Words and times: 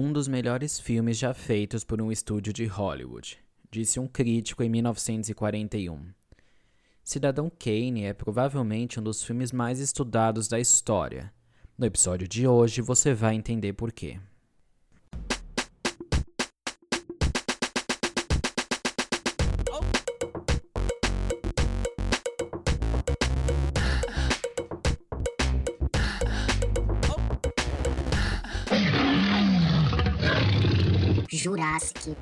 Um 0.00 0.12
dos 0.12 0.28
melhores 0.28 0.78
filmes 0.78 1.18
já 1.18 1.34
feitos 1.34 1.82
por 1.82 2.00
um 2.00 2.12
estúdio 2.12 2.52
de 2.52 2.66
Hollywood, 2.66 3.36
disse 3.68 3.98
um 3.98 4.06
crítico 4.06 4.62
em 4.62 4.68
1941. 4.68 6.14
Cidadão 7.02 7.50
Kane 7.50 8.04
é 8.04 8.12
provavelmente 8.12 9.00
um 9.00 9.02
dos 9.02 9.24
filmes 9.24 9.50
mais 9.50 9.80
estudados 9.80 10.46
da 10.46 10.60
história. 10.60 11.32
No 11.76 11.84
episódio 11.84 12.28
de 12.28 12.46
hoje 12.46 12.80
você 12.80 13.12
vai 13.12 13.34
entender 13.34 13.72
por 13.72 13.90
quê. 13.90 14.20
Jurassic. 31.78 32.16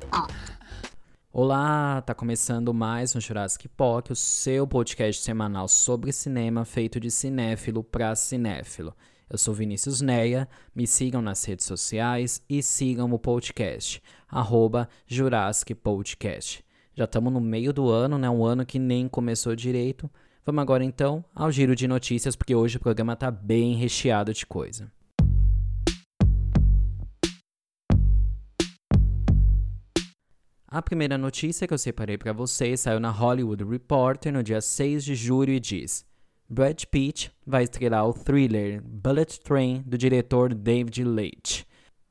Olá, 1.33 2.01
tá 2.01 2.13
começando 2.13 2.73
mais 2.73 3.15
um 3.15 3.21
Jurassic 3.21 3.67
Park, 3.69 4.11
o 4.11 4.15
seu 4.15 4.67
podcast 4.67 5.23
semanal 5.23 5.67
sobre 5.67 6.13
cinema 6.13 6.63
feito 6.63 6.99
de 6.99 7.09
cinéfilo 7.09 7.83
para 7.83 8.15
cinéfilo. 8.15 8.93
Eu 9.27 9.37
sou 9.37 9.53
Vinícius 9.55 9.99
Neia, 9.99 10.47
me 10.75 10.85
sigam 10.85 11.21
nas 11.23 11.43
redes 11.43 11.65
sociais 11.65 12.41
e 12.47 12.61
sigam 12.61 13.11
o 13.11 13.19
podcast, 13.19 14.01
arroba 14.29 14.87
Jurassic 15.07 15.73
Podcast. 15.73 16.63
Já 16.93 17.05
estamos 17.05 17.33
no 17.33 17.41
meio 17.41 17.73
do 17.73 17.89
ano, 17.89 18.17
né? 18.17 18.29
Um 18.29 18.45
ano 18.45 18.65
que 18.65 18.77
nem 18.77 19.07
começou 19.07 19.55
direito. 19.55 20.09
Vamos 20.45 20.61
agora 20.61 20.83
então 20.83 21.25
ao 21.33 21.51
giro 21.51 21.75
de 21.75 21.87
notícias, 21.87 22.35
porque 22.35 22.55
hoje 22.55 22.77
o 22.77 22.79
programa 22.79 23.15
tá 23.15 23.31
bem 23.31 23.75
recheado 23.75 24.33
de 24.33 24.45
coisa. 24.45 24.91
A 30.69 30.81
primeira 30.81 31.17
notícia 31.17 31.65
que 31.65 31.73
eu 31.73 31.77
separei 31.77 32.17
para 32.17 32.33
vocês 32.33 32.81
saiu 32.81 32.99
na 32.99 33.09
Hollywood 33.09 33.63
Reporter 33.63 34.33
no 34.33 34.43
dia 34.43 34.59
6 34.59 35.01
de 35.05 35.15
julho 35.15 35.53
e 35.53 35.61
diz: 35.61 36.05
Brad 36.49 36.83
Pitt 36.91 37.31
vai 37.45 37.63
estrelar 37.63 38.05
o 38.05 38.13
thriller 38.13 38.83
Bullet 38.83 39.39
Train 39.39 39.81
do 39.85 39.97
diretor 39.97 40.53
David 40.53 41.05
Leitch. 41.05 41.63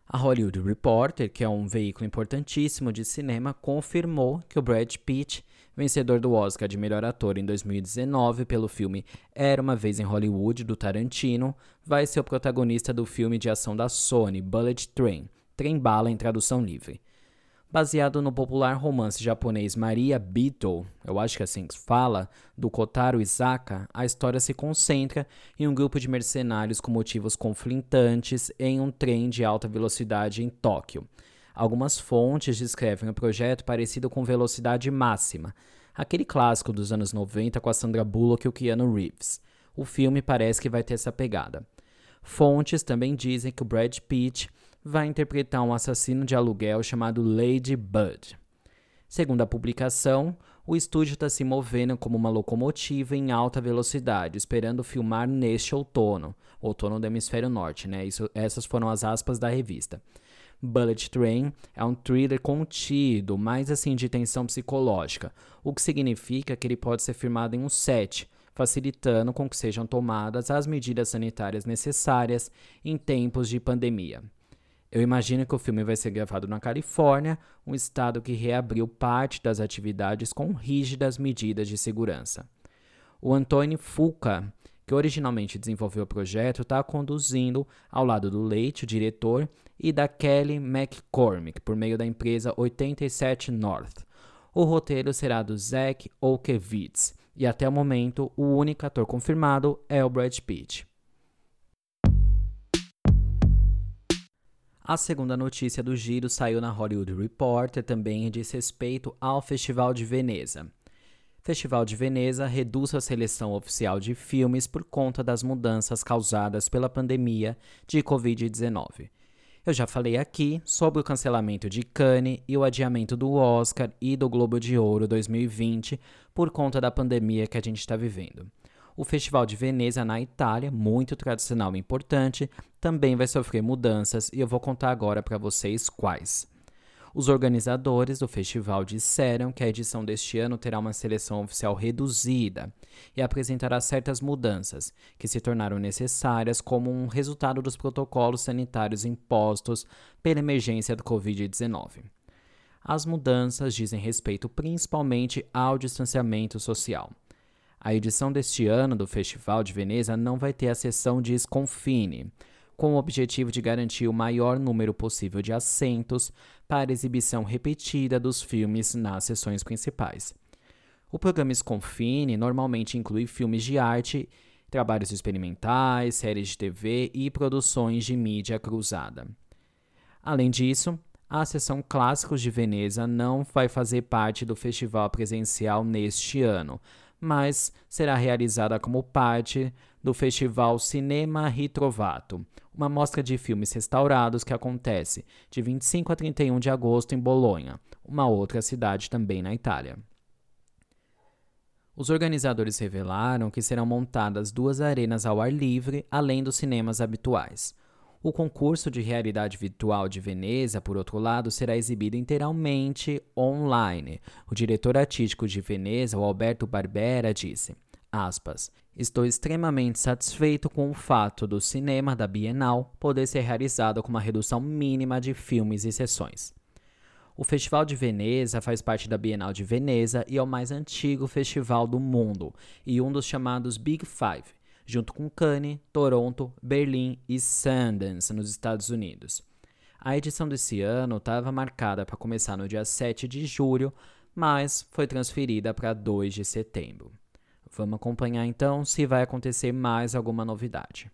A 0.09 0.17
Hollywood 0.17 0.59
Reporter, 0.59 1.31
que 1.31 1.45
é 1.45 1.49
um 1.49 1.67
veículo 1.67 2.07
importantíssimo 2.07 2.91
de 2.91 3.05
cinema, 3.05 3.53
confirmou 3.53 4.43
que 4.49 4.59
o 4.59 4.63
Brad 4.63 4.97
Pitt, 5.05 5.45
vencedor 5.77 6.19
do 6.19 6.33
Oscar 6.33 6.67
de 6.67 6.79
melhor 6.79 7.05
ator 7.05 7.37
em 7.37 7.45
2019 7.45 8.47
pelo 8.47 8.69
filme 8.69 9.05
Era 9.35 9.61
uma 9.61 9.77
vez 9.77 10.01
em 10.01 10.05
Hollywood 10.05 10.65
do 10.65 10.77
Tarantino, 10.77 11.55
vai 11.85 12.07
ser 12.07 12.21
o 12.21 12.25
protagonista 12.25 12.91
do 12.91 13.05
filme 13.05 13.37
de 13.37 13.51
ação 13.51 13.77
da 13.77 13.91
Sony 13.91 14.41
Bullet 14.41 14.89
Train, 14.95 15.29
Trem 15.55 15.79
Bala 15.79 16.11
em 16.11 16.17
tradução 16.17 16.65
livre. 16.65 17.03
Baseado 17.77 18.23
no 18.23 18.33
popular 18.33 18.73
romance 18.73 19.23
japonês 19.23 19.77
Maria 19.77 20.19
Beetle, 20.19 20.87
eu 21.05 21.19
acho 21.19 21.37
que 21.37 21.43
é 21.43 21.45
assim 21.45 21.67
que 21.67 21.75
se 21.75 21.85
fala, 21.85 22.27
do 22.57 22.71
Kotaro 22.71 23.21
Isaka, 23.21 23.87
a 23.93 24.03
história 24.03 24.41
se 24.41 24.55
concentra 24.55 25.27
em 25.59 25.69
um 25.69 25.75
grupo 25.75 26.01
de 26.01 26.09
mercenários 26.09 26.81
com 26.81 26.91
motivos 26.91 27.37
conflitantes 27.37 28.51
em 28.59 28.81
um 28.81 28.91
trem 28.91 29.29
de 29.29 29.45
alta 29.45 29.69
velocidade 29.69 30.43
em 30.43 30.49
Tóquio. 30.49 31.07
Algumas 31.55 32.01
fontes 32.01 32.57
descrevem 32.57 33.11
o 33.11 33.13
projeto 33.13 33.63
parecido 33.63 34.09
com 34.09 34.25
Velocidade 34.25 34.91
Máxima, 34.91 35.55
aquele 35.95 36.25
clássico 36.25 36.73
dos 36.73 36.93
anos 36.93 37.13
90 37.13 37.61
com 37.61 37.69
a 37.69 37.75
Sandra 37.75 38.03
Bullock 38.03 38.47
e 38.47 38.49
o 38.49 38.53
Keanu 38.53 38.95
Reeves. 38.95 39.39
O 39.77 39.85
filme 39.85 40.23
parece 40.23 40.63
que 40.63 40.71
vai 40.71 40.83
ter 40.83 40.95
essa 40.95 41.13
pegada. 41.13 41.63
Fontes 42.23 42.83
também 42.83 43.15
dizem 43.15 43.53
que 43.53 43.63
o 43.63 43.67
Brad 43.67 43.99
Pitt 43.99 44.49
vai 44.89 45.09
interpretar 45.09 45.63
um 45.63 45.75
assassino 45.75 46.25
de 46.25 46.37
aluguel 46.37 46.81
chamado 46.81 47.21
Lady 47.21 47.75
Bud. 47.75 48.39
Segundo 49.09 49.41
a 49.41 49.47
publicação, 49.47 50.37
o 50.65 50.77
estúdio 50.77 51.15
está 51.15 51.29
se 51.29 51.43
movendo 51.43 51.97
como 51.97 52.17
uma 52.17 52.31
locomotiva 52.31 53.17
em 53.17 53.33
alta 53.33 53.61
velocidade, 53.61 54.39
esperando 54.39 54.85
filmar 54.85 55.27
neste 55.27 55.75
outono, 55.75 56.37
outono 56.61 57.01
do 57.01 57.07
hemisfério 57.07 57.49
norte, 57.49 57.89
né? 57.89 58.05
Isso, 58.05 58.31
essas 58.33 58.65
foram 58.65 58.89
as 58.89 59.03
aspas 59.03 59.41
da 59.41 59.49
revista. 59.49 60.01
Bullet 60.63 61.11
Train 61.11 61.53
é 61.75 61.85
um 61.85 61.95
thriller 61.95 62.41
contido, 62.41 63.37
mais 63.37 63.73
assim 63.73 63.97
de 63.97 64.09
tensão 64.09 64.47
psicológica, 64.47 65.33
o 65.65 65.75
que 65.75 65.83
significa 65.83 66.55
que 66.55 66.65
ele 66.65 66.77
pode 66.77 67.03
ser 67.03 67.13
filmado 67.13 67.57
em 67.57 67.65
um 67.65 67.69
set, 67.69 68.31
facilitando 68.55 69.33
com 69.33 69.49
que 69.49 69.57
sejam 69.57 69.85
tomadas 69.85 70.49
as 70.49 70.65
medidas 70.65 71.09
sanitárias 71.09 71.65
necessárias 71.65 72.53
em 72.85 72.97
tempos 72.97 73.49
de 73.49 73.59
pandemia. 73.59 74.23
Eu 74.91 75.03
imagino 75.03 75.45
que 75.45 75.55
o 75.55 75.59
filme 75.59 75.83
vai 75.83 75.97
ser 75.97 76.11
gravado 76.11 76.47
na 76.47 76.61
Califórnia, 76.61 77.39
um 77.67 77.75
estado 77.75 78.23
que 78.23 78.33
reabriu 78.33 78.87
parte 78.87 79.43
das 79.43 79.61
atividades 79.61 80.33
com 80.33 80.53
rígidas 80.53 81.19
medidas 81.19 81.69
de 81.69 81.77
segurança. 81.77 82.49
O 83.21 83.35
Antônio 83.35 83.79
Fuca, 83.79 84.53
que 84.87 84.95
originalmente 84.95 85.59
desenvolveu 85.59 86.05
o 86.05 86.07
projeto, 86.07 86.63
está 86.63 86.83
conduzindo 86.83 87.67
ao 87.91 88.05
lado 88.05 88.31
do 88.31 88.43
Leite, 88.43 88.85
o 88.85 88.87
diretor, 88.87 89.49
e 89.79 89.93
da 89.93 90.07
Kelly 90.07 90.55
McCormick, 90.55 91.61
por 91.61 91.75
meio 91.75 91.99
da 91.99 92.07
empresa 92.07 92.55
87 92.57 93.51
North. 93.51 94.07
O 94.55 94.65
roteiro 94.65 95.13
será 95.13 95.43
do 95.43 95.57
Zach 95.59 96.09
Okevitz, 96.21 97.15
e 97.35 97.47
até 97.47 97.69
o 97.69 97.73
momento 97.73 98.33
o 98.37 98.45
único 98.57 98.87
ator 98.87 99.05
confirmado 99.05 99.79
é 99.89 100.03
o 100.05 100.09
Brad 100.09 100.39
Pitt. 100.41 100.87
A 104.89 104.97
segunda 104.97 105.37
notícia 105.37 105.83
do 105.83 105.97
giro 105.97 106.31
saiu 106.31 106.61
na 106.61 106.71
Hollywood 106.71 107.13
Reporter 107.13 107.83
também 107.83 108.25
e 108.25 108.31
diz 108.31 108.53
respeito 108.53 109.17
ao 109.21 109.43
Festival 109.43 109.93
de 109.93 110.05
Veneza. 110.05 110.71
Festival 111.43 111.85
de 111.85 111.97
Veneza 111.97 112.47
reduz 112.47 112.95
a 112.95 113.01
seleção 113.01 113.53
oficial 113.53 113.99
de 113.99 114.15
filmes 114.15 114.69
por 114.69 114.85
conta 114.85 115.25
das 115.25 115.43
mudanças 115.43 116.05
causadas 116.05 116.69
pela 116.69 116.89
pandemia 116.89 117.59
de 117.85 118.01
Covid-19. 118.01 119.11
Eu 119.67 119.73
já 119.73 119.89
falei 119.89 120.17
aqui 120.17 120.63
sobre 120.65 121.01
o 121.01 121.05
cancelamento 121.05 121.69
de 121.69 121.83
Cannes 121.83 122.39
e 122.47 122.57
o 122.57 122.63
adiamento 122.63 123.17
do 123.17 123.33
Oscar 123.33 123.91
e 124.01 124.17
do 124.17 124.29
Globo 124.29 124.61
de 124.61 124.79
Ouro 124.79 125.09
2020 125.09 125.99
por 126.33 126.49
conta 126.49 126.81
da 126.81 126.93
pandemia 126.93 127.49
que 127.49 127.59
a 127.59 127.61
gente 127.61 127.81
está 127.81 127.97
vivendo. 127.97 128.47
O 128.97 129.05
Festival 129.05 129.45
de 129.45 129.57
Veneza 129.57 130.05
na 130.05 130.21
Itália, 130.21 130.71
muito 130.71 131.15
tradicional 131.17 131.75
e 131.77 131.79
importante, 131.79 132.49
também 132.87 133.17
vai 133.17 133.27
sofrer 133.27 133.61
mudanças 133.61 134.31
e 134.33 134.39
eu 134.39 134.47
vou 134.47 134.61
contar 134.61 134.93
agora 134.93 135.21
para 135.21 135.37
vocês 135.37 135.89
quais. 135.89 136.47
Os 137.13 137.29
organizadores 137.29 138.21
do 138.21 138.29
festival 138.29 138.85
disseram 138.85 139.51
que 139.51 139.65
a 139.65 139.69
edição 139.69 140.05
deste 140.05 140.39
ano 140.39 140.57
terá 140.57 140.79
uma 140.79 140.93
seleção 140.93 141.43
oficial 141.43 141.75
reduzida 141.75 142.73
e 143.17 143.21
apresentará 143.21 143.81
certas 143.81 144.21
mudanças 144.21 144.93
que 145.19 145.27
se 145.27 145.41
tornaram 145.41 145.81
necessárias 145.81 146.61
como 146.61 146.89
um 146.89 147.09
resultado 147.09 147.61
dos 147.61 147.77
protocolos 147.77 148.43
sanitários 148.43 149.05
impostos 149.05 149.85
pela 150.23 150.39
emergência 150.39 150.95
do 150.95 151.03
Covid-19. 151.03 152.05
As 152.85 153.05
mudanças 153.05 153.75
dizem 153.75 153.99
respeito 153.99 154.49
principalmente 154.49 155.45
ao 155.53 155.77
distanciamento 155.77 156.61
social. 156.61 157.11
A 157.81 157.93
edição 157.93 158.31
deste 158.31 158.69
ano 158.69 158.95
do 158.95 159.09
Festival 159.09 159.65
de 159.65 159.73
Veneza 159.73 160.17
não 160.17 160.39
vai 160.39 160.53
ter 160.53 160.69
a 160.69 160.75
sessão 160.77 161.21
de 161.21 161.37
Sconfine, 161.37 162.31
com 162.77 162.95
o 162.95 162.99
objetivo 162.99 163.51
de 163.51 163.63
garantir 163.63 164.07
o 164.07 164.13
maior 164.13 164.59
número 164.59 164.93
possível 164.93 165.41
de 165.41 165.53
assentos 165.53 166.33
para 166.69 166.93
exibição 166.93 167.43
repetida 167.43 168.21
dos 168.21 168.43
filmes 168.43 168.95
nas 168.95 169.25
sessões 169.25 169.63
principais. 169.63 170.35
O 171.11 171.19
programa 171.19 171.55
Sconfine 171.55 172.37
normalmente 172.37 172.99
inclui 172.99 173.27
filmes 173.27 173.65
de 173.65 173.79
arte, 173.79 174.29
trabalhos 174.69 175.13
experimentais, 175.13 176.17
séries 176.17 176.49
de 176.49 176.59
TV 176.59 177.11
e 177.15 177.31
produções 177.31 178.05
de 178.05 178.17
mídia 178.17 178.59
cruzada. 178.59 179.27
Além 180.23 180.51
disso, 180.51 180.99
a 181.31 181.45
sessão 181.45 181.83
Clássicos 181.89 182.41
de 182.41 182.51
Veneza 182.51 183.07
não 183.07 183.45
vai 183.45 183.69
fazer 183.69 184.03
parte 184.03 184.45
do 184.45 184.55
festival 184.55 185.09
presencial 185.09 185.85
neste 185.85 186.43
ano, 186.43 186.81
mas 187.21 187.73
será 187.89 188.15
realizada 188.15 188.79
como 188.79 189.03
parte 189.03 189.73
do 190.03 190.15
Festival 190.15 190.79
Cinema 190.79 191.49
Ritrovato, 191.49 192.47
uma 192.77 192.89
mostra 192.89 193.23
de 193.23 193.39
filmes 193.39 193.73
restaurados 193.73 194.45
que 194.45 194.53
acontece 194.53 195.25
de 195.51 195.63
25 195.63 196.13
a 196.13 196.17
31 196.17 196.61
de 196.61 196.69
agosto 196.69 197.15
em 197.15 197.19
Bolonha, 197.19 197.81
uma 198.05 198.29
outra 198.29 198.61
cidade 198.61 199.09
também 199.09 199.43
na 199.43 199.55
Itália. 199.55 199.97
Os 201.97 202.11
organizadores 202.11 202.79
revelaram 202.79 203.51
que 203.51 203.63
serão 203.63 203.87
montadas 203.87 204.53
duas 204.53 204.83
arenas 204.83 205.25
ao 205.25 205.41
ar 205.41 205.51
livre, 205.51 206.05
além 206.11 206.43
dos 206.43 206.57
cinemas 206.57 207.01
habituais. 207.01 207.75
O 208.23 208.33
concurso 208.33 208.91
de 208.91 209.01
realidade 209.01 209.57
virtual 209.57 210.09
de 210.09 210.21
Veneza, 210.21 210.81
por 210.81 210.97
outro 210.97 211.19
lado, 211.19 211.51
será 211.51 211.77
exibido 211.77 212.17
inteiramente 212.17 213.23
online. 213.37 214.21
O 214.51 214.55
diretor 214.55 214.99
artístico 214.99 215.47
de 215.47 215.61
Veneza, 215.61 216.19
o 216.19 216.25
Alberto 216.25 216.67
Barbera, 216.67 217.33
disse: 217.33 217.75
Aspas. 218.11 218.71
Estou 218.97 219.27
extremamente 219.27 219.99
satisfeito 219.99 220.71
com 220.71 220.91
o 220.91 220.95
fato 220.95 221.47
do 221.47 221.61
cinema 221.61 222.17
da 222.17 222.27
Bienal 222.27 222.95
poder 222.99 223.27
ser 223.27 223.41
realizado 223.41 224.03
com 224.03 224.09
uma 224.09 224.21
redução 224.21 224.61
mínima 224.61 225.21
de 225.21 225.35
filmes 225.35 225.85
e 225.85 225.93
sessões. 225.93 226.55
O 227.37 227.45
Festival 227.45 227.85
de 227.85 227.95
Veneza 227.95 228.63
faz 228.63 228.81
parte 228.81 229.07
da 229.07 229.19
Bienal 229.19 229.53
de 229.53 229.63
Veneza 229.63 230.25
e 230.27 230.39
é 230.39 230.43
o 230.43 230.47
mais 230.47 230.73
antigo 230.73 231.27
festival 231.27 231.87
do 231.87 232.01
mundo 232.01 232.55
e 232.87 232.99
um 232.99 233.13
dos 233.13 233.27
chamados 233.27 233.77
Big 233.77 234.07
Five, 234.07 234.55
junto 234.87 235.13
com 235.13 235.29
Cannes, 235.29 235.79
Toronto, 235.93 236.51
Berlim 236.63 237.19
e 237.29 237.39
Sundance, 237.39 238.33
nos 238.33 238.49
Estados 238.49 238.89
Unidos. 238.89 239.43
A 240.01 240.17
edição 240.17 240.49
desse 240.49 240.81
ano 240.81 241.19
estava 241.19 241.53
marcada 241.53 242.07
para 242.07 242.17
começar 242.17 242.57
no 242.57 242.67
dia 242.67 242.87
7 242.87 243.29
de 243.29 243.45
julho, 243.45 243.93
mas 244.35 244.89
foi 244.91 245.07
transferida 245.07 245.75
para 245.75 245.93
2 245.93 246.33
de 246.33 246.45
setembro. 246.45 247.13
Vamos 247.75 247.97
acompanhar 247.97 248.45
então 248.47 248.85
se 248.85 249.07
vai 249.07 249.23
acontecer 249.23 249.73
mais 249.73 250.15
alguma 250.15 250.45
novidade. 250.45 251.11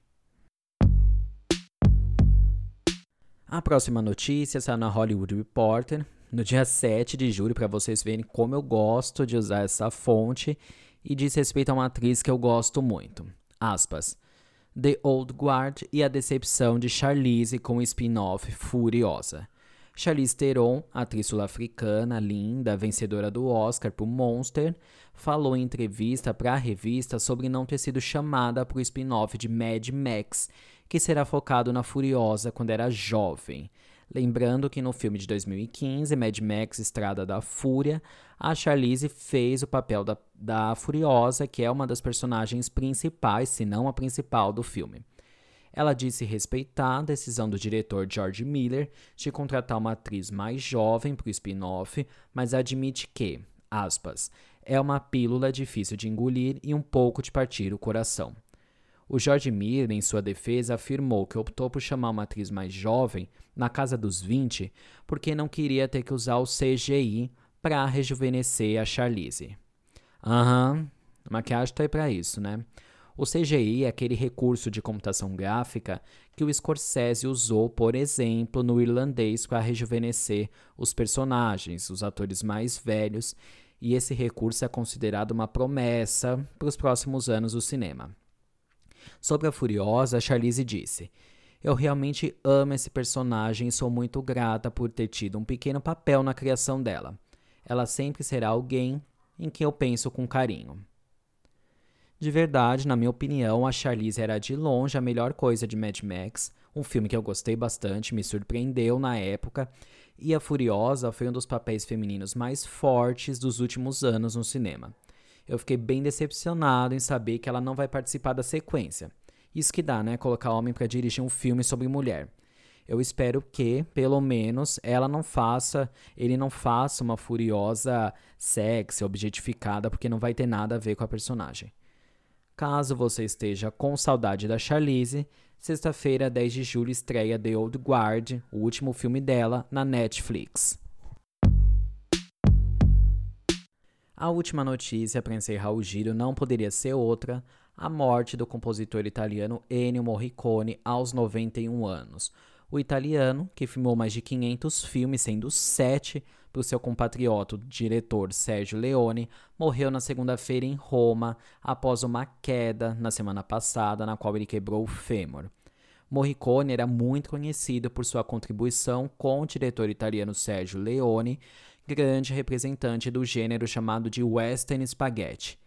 A 3.46 3.60
próxima 3.60 4.00
notícia 4.00 4.58
está 4.58 4.76
na 4.76 4.88
Hollywood 4.88 5.34
Reporter, 5.34 6.06
no 6.32 6.42
dia 6.42 6.64
7 6.64 7.18
de 7.18 7.30
julho, 7.30 7.54
para 7.54 7.66
vocês 7.66 8.02
verem 8.02 8.24
como 8.24 8.54
eu 8.54 8.62
gosto 8.62 9.26
de 9.26 9.36
usar 9.36 9.64
essa 9.64 9.90
fonte 9.90 10.56
e 11.04 11.14
diz 11.14 11.34
respeito 11.34 11.68
a 11.68 11.74
uma 11.74 11.84
atriz 11.84 12.22
que 12.22 12.30
eu 12.30 12.38
gosto 12.38 12.80
muito. 12.80 13.26
Aspas. 13.60 14.16
The 14.80 14.98
Old 15.02 15.34
Guard 15.34 15.82
e 15.92 16.02
a 16.02 16.08
decepção 16.08 16.78
de 16.78 16.88
Charlize 16.88 17.58
com 17.58 17.76
o 17.76 17.82
spin-off 17.82 18.50
Furiosa. 18.52 19.46
Charlize 19.94 20.34
Theron, 20.34 20.82
atriz 20.92 21.26
sul-africana, 21.26 22.18
linda, 22.18 22.76
vencedora 22.76 23.30
do 23.30 23.46
Oscar 23.46 23.92
por 23.92 24.06
Monster, 24.06 24.74
falou 25.12 25.56
em 25.56 25.62
entrevista 25.62 26.32
para 26.32 26.54
a 26.54 26.56
revista 26.56 27.18
sobre 27.18 27.48
não 27.48 27.66
ter 27.66 27.78
sido 27.78 28.00
chamada 28.00 28.64
para 28.64 28.78
o 28.78 28.80
spin-off 28.80 29.36
de 29.36 29.48
Mad 29.48 29.90
Max, 29.90 30.48
que 30.88 30.98
será 30.98 31.24
focado 31.24 31.72
na 31.72 31.82
Furiosa 31.82 32.50
quando 32.50 32.70
era 32.70 32.90
jovem. 32.90 33.70
Lembrando 34.14 34.68
que 34.68 34.82
no 34.82 34.92
filme 34.92 35.18
de 35.18 35.26
2015, 35.26 36.14
Mad 36.16 36.38
Max 36.40 36.78
Estrada 36.78 37.24
da 37.24 37.40
Fúria, 37.40 38.02
a 38.38 38.54
Charlize 38.54 39.08
fez 39.08 39.62
o 39.62 39.66
papel 39.66 40.04
da, 40.04 40.18
da 40.34 40.74
Furiosa, 40.74 41.46
que 41.46 41.62
é 41.62 41.70
uma 41.70 41.86
das 41.86 42.00
personagens 42.00 42.68
principais, 42.68 43.48
se 43.48 43.64
não 43.64 43.88
a 43.88 43.92
principal, 43.92 44.52
do 44.52 44.62
filme. 44.62 45.04
Ela 45.72 45.94
disse 45.94 46.24
respeitar 46.24 46.98
a 46.98 47.02
decisão 47.02 47.48
do 47.48 47.58
diretor 47.58 48.06
George 48.10 48.44
Miller 48.44 48.90
de 49.16 49.32
contratar 49.32 49.78
uma 49.78 49.92
atriz 49.92 50.30
mais 50.30 50.62
jovem 50.62 51.14
para 51.14 51.26
o 51.26 51.30
spin-off, 51.30 52.06
mas 52.34 52.52
admite 52.52 53.08
que, 53.08 53.40
aspas, 53.70 54.30
é 54.62 54.80
uma 54.80 55.00
pílula 55.00 55.50
difícil 55.50 55.96
de 55.96 56.08
engolir 56.08 56.58
e 56.62 56.74
um 56.74 56.82
pouco 56.82 57.22
de 57.22 57.32
partir 57.32 57.72
o 57.72 57.78
coração. 57.78 58.34
O 59.08 59.18
George 59.18 59.50
Miller, 59.50 59.90
em 59.90 60.00
sua 60.00 60.22
defesa, 60.22 60.74
afirmou 60.74 61.26
que 61.26 61.36
optou 61.36 61.68
por 61.68 61.80
chamar 61.80 62.10
uma 62.10 62.22
atriz 62.22 62.50
mais 62.50 62.72
jovem, 62.72 63.28
na 63.54 63.68
casa 63.68 63.96
dos 63.98 64.22
20, 64.22 64.72
porque 65.06 65.34
não 65.34 65.48
queria 65.48 65.86
ter 65.86 66.02
que 66.02 66.14
usar 66.14 66.36
o 66.36 66.44
CGI 66.44 67.30
para 67.60 67.84
rejuvenescer 67.84 68.80
a 68.80 68.84
Charlize. 68.84 69.56
Aham, 70.24 70.72
uhum, 70.72 70.88
maquiagem 71.30 71.74
tá 71.74 71.82
aí 71.82 71.88
para 71.88 72.10
isso, 72.10 72.40
né? 72.40 72.64
O 73.22 73.24
CGI 73.24 73.84
é 73.84 73.86
aquele 73.86 74.16
recurso 74.16 74.68
de 74.68 74.82
computação 74.82 75.36
gráfica 75.36 76.02
que 76.34 76.42
o 76.42 76.52
Scorsese 76.52 77.28
usou, 77.28 77.70
por 77.70 77.94
exemplo, 77.94 78.64
no 78.64 78.80
irlandês 78.80 79.46
para 79.46 79.60
rejuvenescer 79.60 80.50
os 80.76 80.92
personagens, 80.92 81.88
os 81.88 82.02
atores 82.02 82.42
mais 82.42 82.76
velhos, 82.76 83.36
e 83.80 83.94
esse 83.94 84.12
recurso 84.12 84.64
é 84.64 84.68
considerado 84.68 85.30
uma 85.30 85.46
promessa 85.46 86.44
para 86.58 86.66
os 86.66 86.76
próximos 86.76 87.28
anos 87.28 87.52
do 87.52 87.60
cinema. 87.60 88.10
Sobre 89.20 89.46
a 89.46 89.52
Furiosa, 89.52 90.20
Charlize 90.20 90.64
disse: 90.64 91.08
Eu 91.62 91.74
realmente 91.74 92.34
amo 92.42 92.74
esse 92.74 92.90
personagem 92.90 93.68
e 93.68 93.72
sou 93.72 93.88
muito 93.88 94.20
grata 94.20 94.68
por 94.68 94.90
ter 94.90 95.06
tido 95.06 95.38
um 95.38 95.44
pequeno 95.44 95.80
papel 95.80 96.24
na 96.24 96.34
criação 96.34 96.82
dela. 96.82 97.16
Ela 97.64 97.86
sempre 97.86 98.24
será 98.24 98.48
alguém 98.48 99.00
em 99.38 99.48
quem 99.48 99.64
eu 99.64 99.70
penso 99.70 100.10
com 100.10 100.26
carinho. 100.26 100.84
De 102.22 102.30
verdade, 102.30 102.86
na 102.86 102.94
minha 102.94 103.10
opinião, 103.10 103.66
a 103.66 103.72
Charlize 103.72 104.22
era 104.22 104.38
de 104.38 104.54
longe 104.54 104.96
a 104.96 105.00
melhor 105.00 105.32
coisa 105.32 105.66
de 105.66 105.74
Mad 105.74 106.02
Max, 106.04 106.52
um 106.72 106.84
filme 106.84 107.08
que 107.08 107.16
eu 107.16 107.20
gostei 107.20 107.56
bastante, 107.56 108.14
me 108.14 108.22
surpreendeu 108.22 108.96
na 108.96 109.18
época, 109.18 109.68
e 110.16 110.32
a 110.32 110.38
Furiosa 110.38 111.10
foi 111.10 111.28
um 111.28 111.32
dos 111.32 111.46
papéis 111.46 111.84
femininos 111.84 112.36
mais 112.36 112.64
fortes 112.64 113.40
dos 113.40 113.58
últimos 113.58 114.04
anos 114.04 114.36
no 114.36 114.44
cinema. 114.44 114.94
Eu 115.48 115.58
fiquei 115.58 115.76
bem 115.76 116.00
decepcionado 116.00 116.94
em 116.94 117.00
saber 117.00 117.40
que 117.40 117.48
ela 117.48 117.60
não 117.60 117.74
vai 117.74 117.88
participar 117.88 118.34
da 118.34 118.44
sequência. 118.44 119.10
Isso 119.52 119.72
que 119.72 119.82
dá, 119.82 120.00
né? 120.00 120.16
Colocar 120.16 120.52
homem 120.52 120.72
para 120.72 120.86
dirigir 120.86 121.24
um 121.24 121.28
filme 121.28 121.64
sobre 121.64 121.88
mulher. 121.88 122.28
Eu 122.86 123.00
espero 123.00 123.42
que, 123.42 123.82
pelo 123.92 124.20
menos, 124.20 124.78
ela 124.84 125.08
não 125.08 125.24
faça, 125.24 125.90
ele 126.16 126.36
não 126.36 126.50
faça 126.50 127.02
uma 127.02 127.16
furiosa 127.16 128.14
sexy, 128.38 129.02
objetificada, 129.02 129.90
porque 129.90 130.08
não 130.08 130.20
vai 130.20 130.32
ter 130.32 130.46
nada 130.46 130.76
a 130.76 130.78
ver 130.78 130.94
com 130.94 131.02
a 131.02 131.08
personagem. 131.08 131.72
Caso 132.56 132.94
você 132.94 133.24
esteja 133.24 133.70
com 133.70 133.96
saudade 133.96 134.46
da 134.46 134.58
Charlize, 134.58 135.26
sexta-feira, 135.58 136.28
10 136.28 136.52
de 136.52 136.62
julho, 136.62 136.90
estreia 136.90 137.38
The 137.38 137.56
Old 137.56 137.78
Guard, 137.78 138.40
o 138.52 138.58
último 138.58 138.92
filme 138.92 139.20
dela, 139.20 139.66
na 139.70 139.84
Netflix. 139.84 140.78
A 144.14 144.30
última 144.30 144.62
notícia 144.62 145.22
para 145.22 145.34
encerrar 145.34 145.72
o 145.72 145.82
giro 145.82 146.14
não 146.14 146.34
poderia 146.34 146.70
ser 146.70 146.94
outra: 146.94 147.42
a 147.76 147.88
morte 147.88 148.36
do 148.36 148.46
compositor 148.46 149.06
italiano 149.06 149.62
Ennio 149.68 150.04
Morricone 150.04 150.78
aos 150.84 151.12
91 151.12 151.86
anos. 151.86 152.32
O 152.72 152.80
italiano, 152.80 153.50
que 153.54 153.66
filmou 153.66 153.94
mais 153.94 154.14
de 154.14 154.22
500 154.22 154.86
filmes, 154.86 155.20
sendo 155.20 155.50
sete 155.50 156.24
para 156.50 156.60
o 156.60 156.64
seu 156.64 156.80
compatriota, 156.80 157.56
o 157.56 157.58
diretor 157.58 158.32
Sergio 158.32 158.78
Leone, 158.78 159.28
morreu 159.58 159.90
na 159.90 160.00
segunda-feira 160.00 160.64
em 160.64 160.74
Roma 160.74 161.36
após 161.60 162.02
uma 162.02 162.24
queda 162.24 162.94
na 162.94 163.10
semana 163.10 163.42
passada, 163.42 164.06
na 164.06 164.16
qual 164.16 164.34
ele 164.34 164.46
quebrou 164.46 164.84
o 164.84 164.86
fêmur. 164.86 165.50
Morricone 166.10 166.72
era 166.72 166.86
muito 166.86 167.28
conhecido 167.28 167.90
por 167.90 168.06
sua 168.06 168.24
contribuição 168.24 169.06
com 169.18 169.42
o 169.42 169.46
diretor 169.46 169.90
italiano 169.90 170.32
Sergio 170.32 170.80
Leone, 170.80 171.38
grande 171.86 172.32
representante 172.32 173.10
do 173.10 173.22
gênero 173.22 173.66
chamado 173.66 174.08
de 174.08 174.22
western 174.22 174.86
spaghetti. 174.86 175.58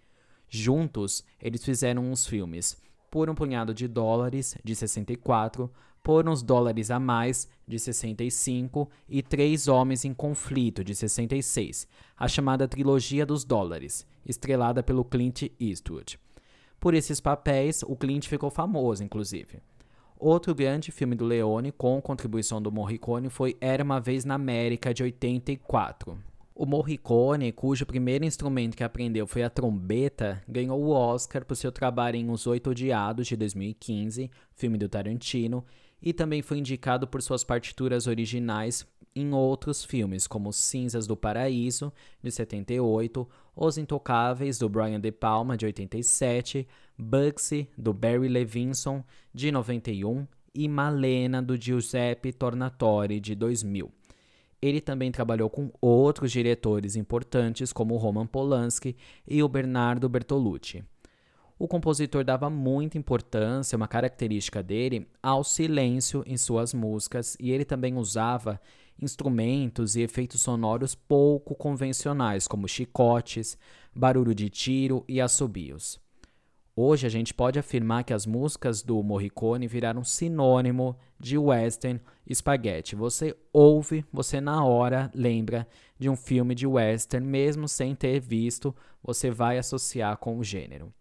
Juntos, 0.50 1.24
eles 1.40 1.64
fizeram 1.64 2.12
uns 2.12 2.26
filmes 2.26 2.82
Por 3.12 3.30
um 3.30 3.36
Punhado 3.36 3.76
de 3.76 3.88
Dólares, 3.88 4.58
de 4.64 4.76
64, 4.76 5.72
por 6.06 6.30
uns 6.30 6.44
dólares 6.44 6.92
a 6.92 7.00
mais, 7.00 7.50
de 7.68 7.80
65, 7.80 8.88
e 9.10 9.24
Três 9.24 9.68
Homens 9.68 10.06
em 10.06 10.14
Conflito, 10.14 10.84
de 10.84 10.94
66, 10.94 11.88
a 12.16 12.28
chamada 12.28 12.68
Trilogia 12.68 13.26
dos 13.26 13.44
Dólares, 13.44 14.06
estrelada 14.24 14.84
pelo 14.84 15.04
Clint 15.04 15.50
Eastwood. 15.60 16.20
Por 16.80 16.94
esses 16.94 17.20
papéis, 17.20 17.82
o 17.82 17.96
Clint 17.96 18.28
ficou 18.28 18.52
famoso, 18.52 19.04
inclusive. 19.04 19.58
Outro 20.20 20.54
grande 20.54 20.92
filme 20.92 21.16
do 21.16 21.26
Leone, 21.26 21.72
com 21.72 22.00
contribuição 22.00 22.62
do 22.62 22.72
Morricone, 22.72 23.28
foi 23.28 23.58
Era 23.60 23.84
uma 23.84 24.00
Vez 24.00 24.24
na 24.26 24.36
América, 24.36 24.94
de 24.94 25.02
84. 25.02 26.16
O 26.54 26.66
Morricone, 26.66 27.52
cujo 27.52 27.86
primeiro 27.86 28.24
instrumento 28.24 28.78
que 28.78 28.84
aprendeu 28.84 29.26
foi 29.26 29.44
a 29.44 29.50
trombeta, 29.50 30.42
ganhou 30.48 30.80
o 30.82 30.92
Oscar 30.92 31.44
por 31.44 31.56
seu 31.56 31.70
trabalho 31.70 32.16
em 32.16 32.30
Os 32.30 32.46
Oito 32.46 32.70
Odiados, 32.70 33.28
de 33.28 33.36
2015, 33.36 34.32
filme 34.54 34.78
do 34.78 34.88
Tarantino, 34.88 35.66
e 36.02 36.14
também 36.14 36.42
foi 36.42 36.60
indicado 36.60 37.08
por 37.08 37.22
suas 37.22 37.44
partituras 37.44 38.08
originais 38.08 38.86
em 39.16 39.34
outros 39.34 39.84
filmes, 39.84 40.28
como 40.28 40.52
Cinzas 40.52 41.08
do 41.08 41.16
Paraíso, 41.16 41.92
de 42.22 42.30
78, 42.30 43.28
Os 43.56 43.78
Intocáveis, 43.78 44.58
do 44.58 44.68
Brian 44.68 45.00
De 45.00 45.12
Palma, 45.12 45.56
de 45.56 45.66
87, 45.66 46.68
Bugsy, 46.98 47.70
do 47.78 47.94
Barry 47.94 48.28
Levinson, 48.28 49.04
de 49.34 49.52
91, 49.52 50.28
e 50.54 50.68
Malena, 50.68 51.42
do 51.42 51.60
Giuseppe 51.60 52.34
Tornatore, 52.34 53.20
de 53.20 53.36
2000. 53.36 53.92
Ele 54.62 54.82
também 54.82 55.12
trabalhou 55.12 55.50
com 55.50 55.72
outros 55.80 56.32
diretores 56.32 56.96
importantes, 56.96 57.72
como 57.72 57.98
Roman 57.98 58.26
Polanski 58.26 58.96
e 59.28 59.42
o 59.44 59.48
Bernardo 59.48 60.10
Bertolucci 60.10 60.84
o 61.58 61.68
compositor 61.68 62.24
dava 62.24 62.50
muita 62.50 62.98
importância, 62.98 63.78
uma 63.78 63.88
característica 63.88 64.62
dele, 64.62 65.08
ao 65.24 65.44
silêncio 65.44 66.24
em 66.28 66.36
suas 66.38 66.74
músicas 66.74 67.38
e 67.40 67.52
ele 67.52 67.64
também 67.64 67.96
usava 67.96 68.60
instrumentos 69.02 69.96
e 69.96 70.02
efeitos 70.02 70.42
sonoros 70.42 70.96
pouco 70.96 71.56
convencionais, 71.56 72.48
como 72.48 72.68
chicotes, 72.68 73.58
barulho 73.94 74.36
de 74.36 74.50
tiro 74.50 75.04
e 75.08 75.22
assobios. 75.22 76.00
Hoje 76.78 77.08
a 77.08 77.10
gente 77.10 77.34
pode 77.34 77.58
afirmar 77.58 78.04
que 78.04 78.14
as 78.14 78.26
músicas 78.26 78.82
do 78.82 79.02
Morricone 79.02 79.66
viraram 79.66 80.04
sinônimo 80.04 80.98
de 81.18 81.38
western 81.38 82.02
e 82.28 82.36
spaghetti. 82.36 82.98
Você 82.98 83.34
ouve, 83.54 84.04
você 84.12 84.42
na 84.42 84.62
hora 84.66 85.10
lembra 85.16 85.66
de 85.98 86.10
um 86.10 86.18
filme 86.18 86.54
de 86.54 86.68
western, 86.68 87.26
mesmo 87.26 87.70
sem 87.70 87.96
ter 87.96 88.20
visto, 88.20 88.76
você 89.02 89.32
vai 89.32 89.58
associar 89.58 90.18
com 90.18 90.38
o 90.38 90.44
gênero. 90.44 90.94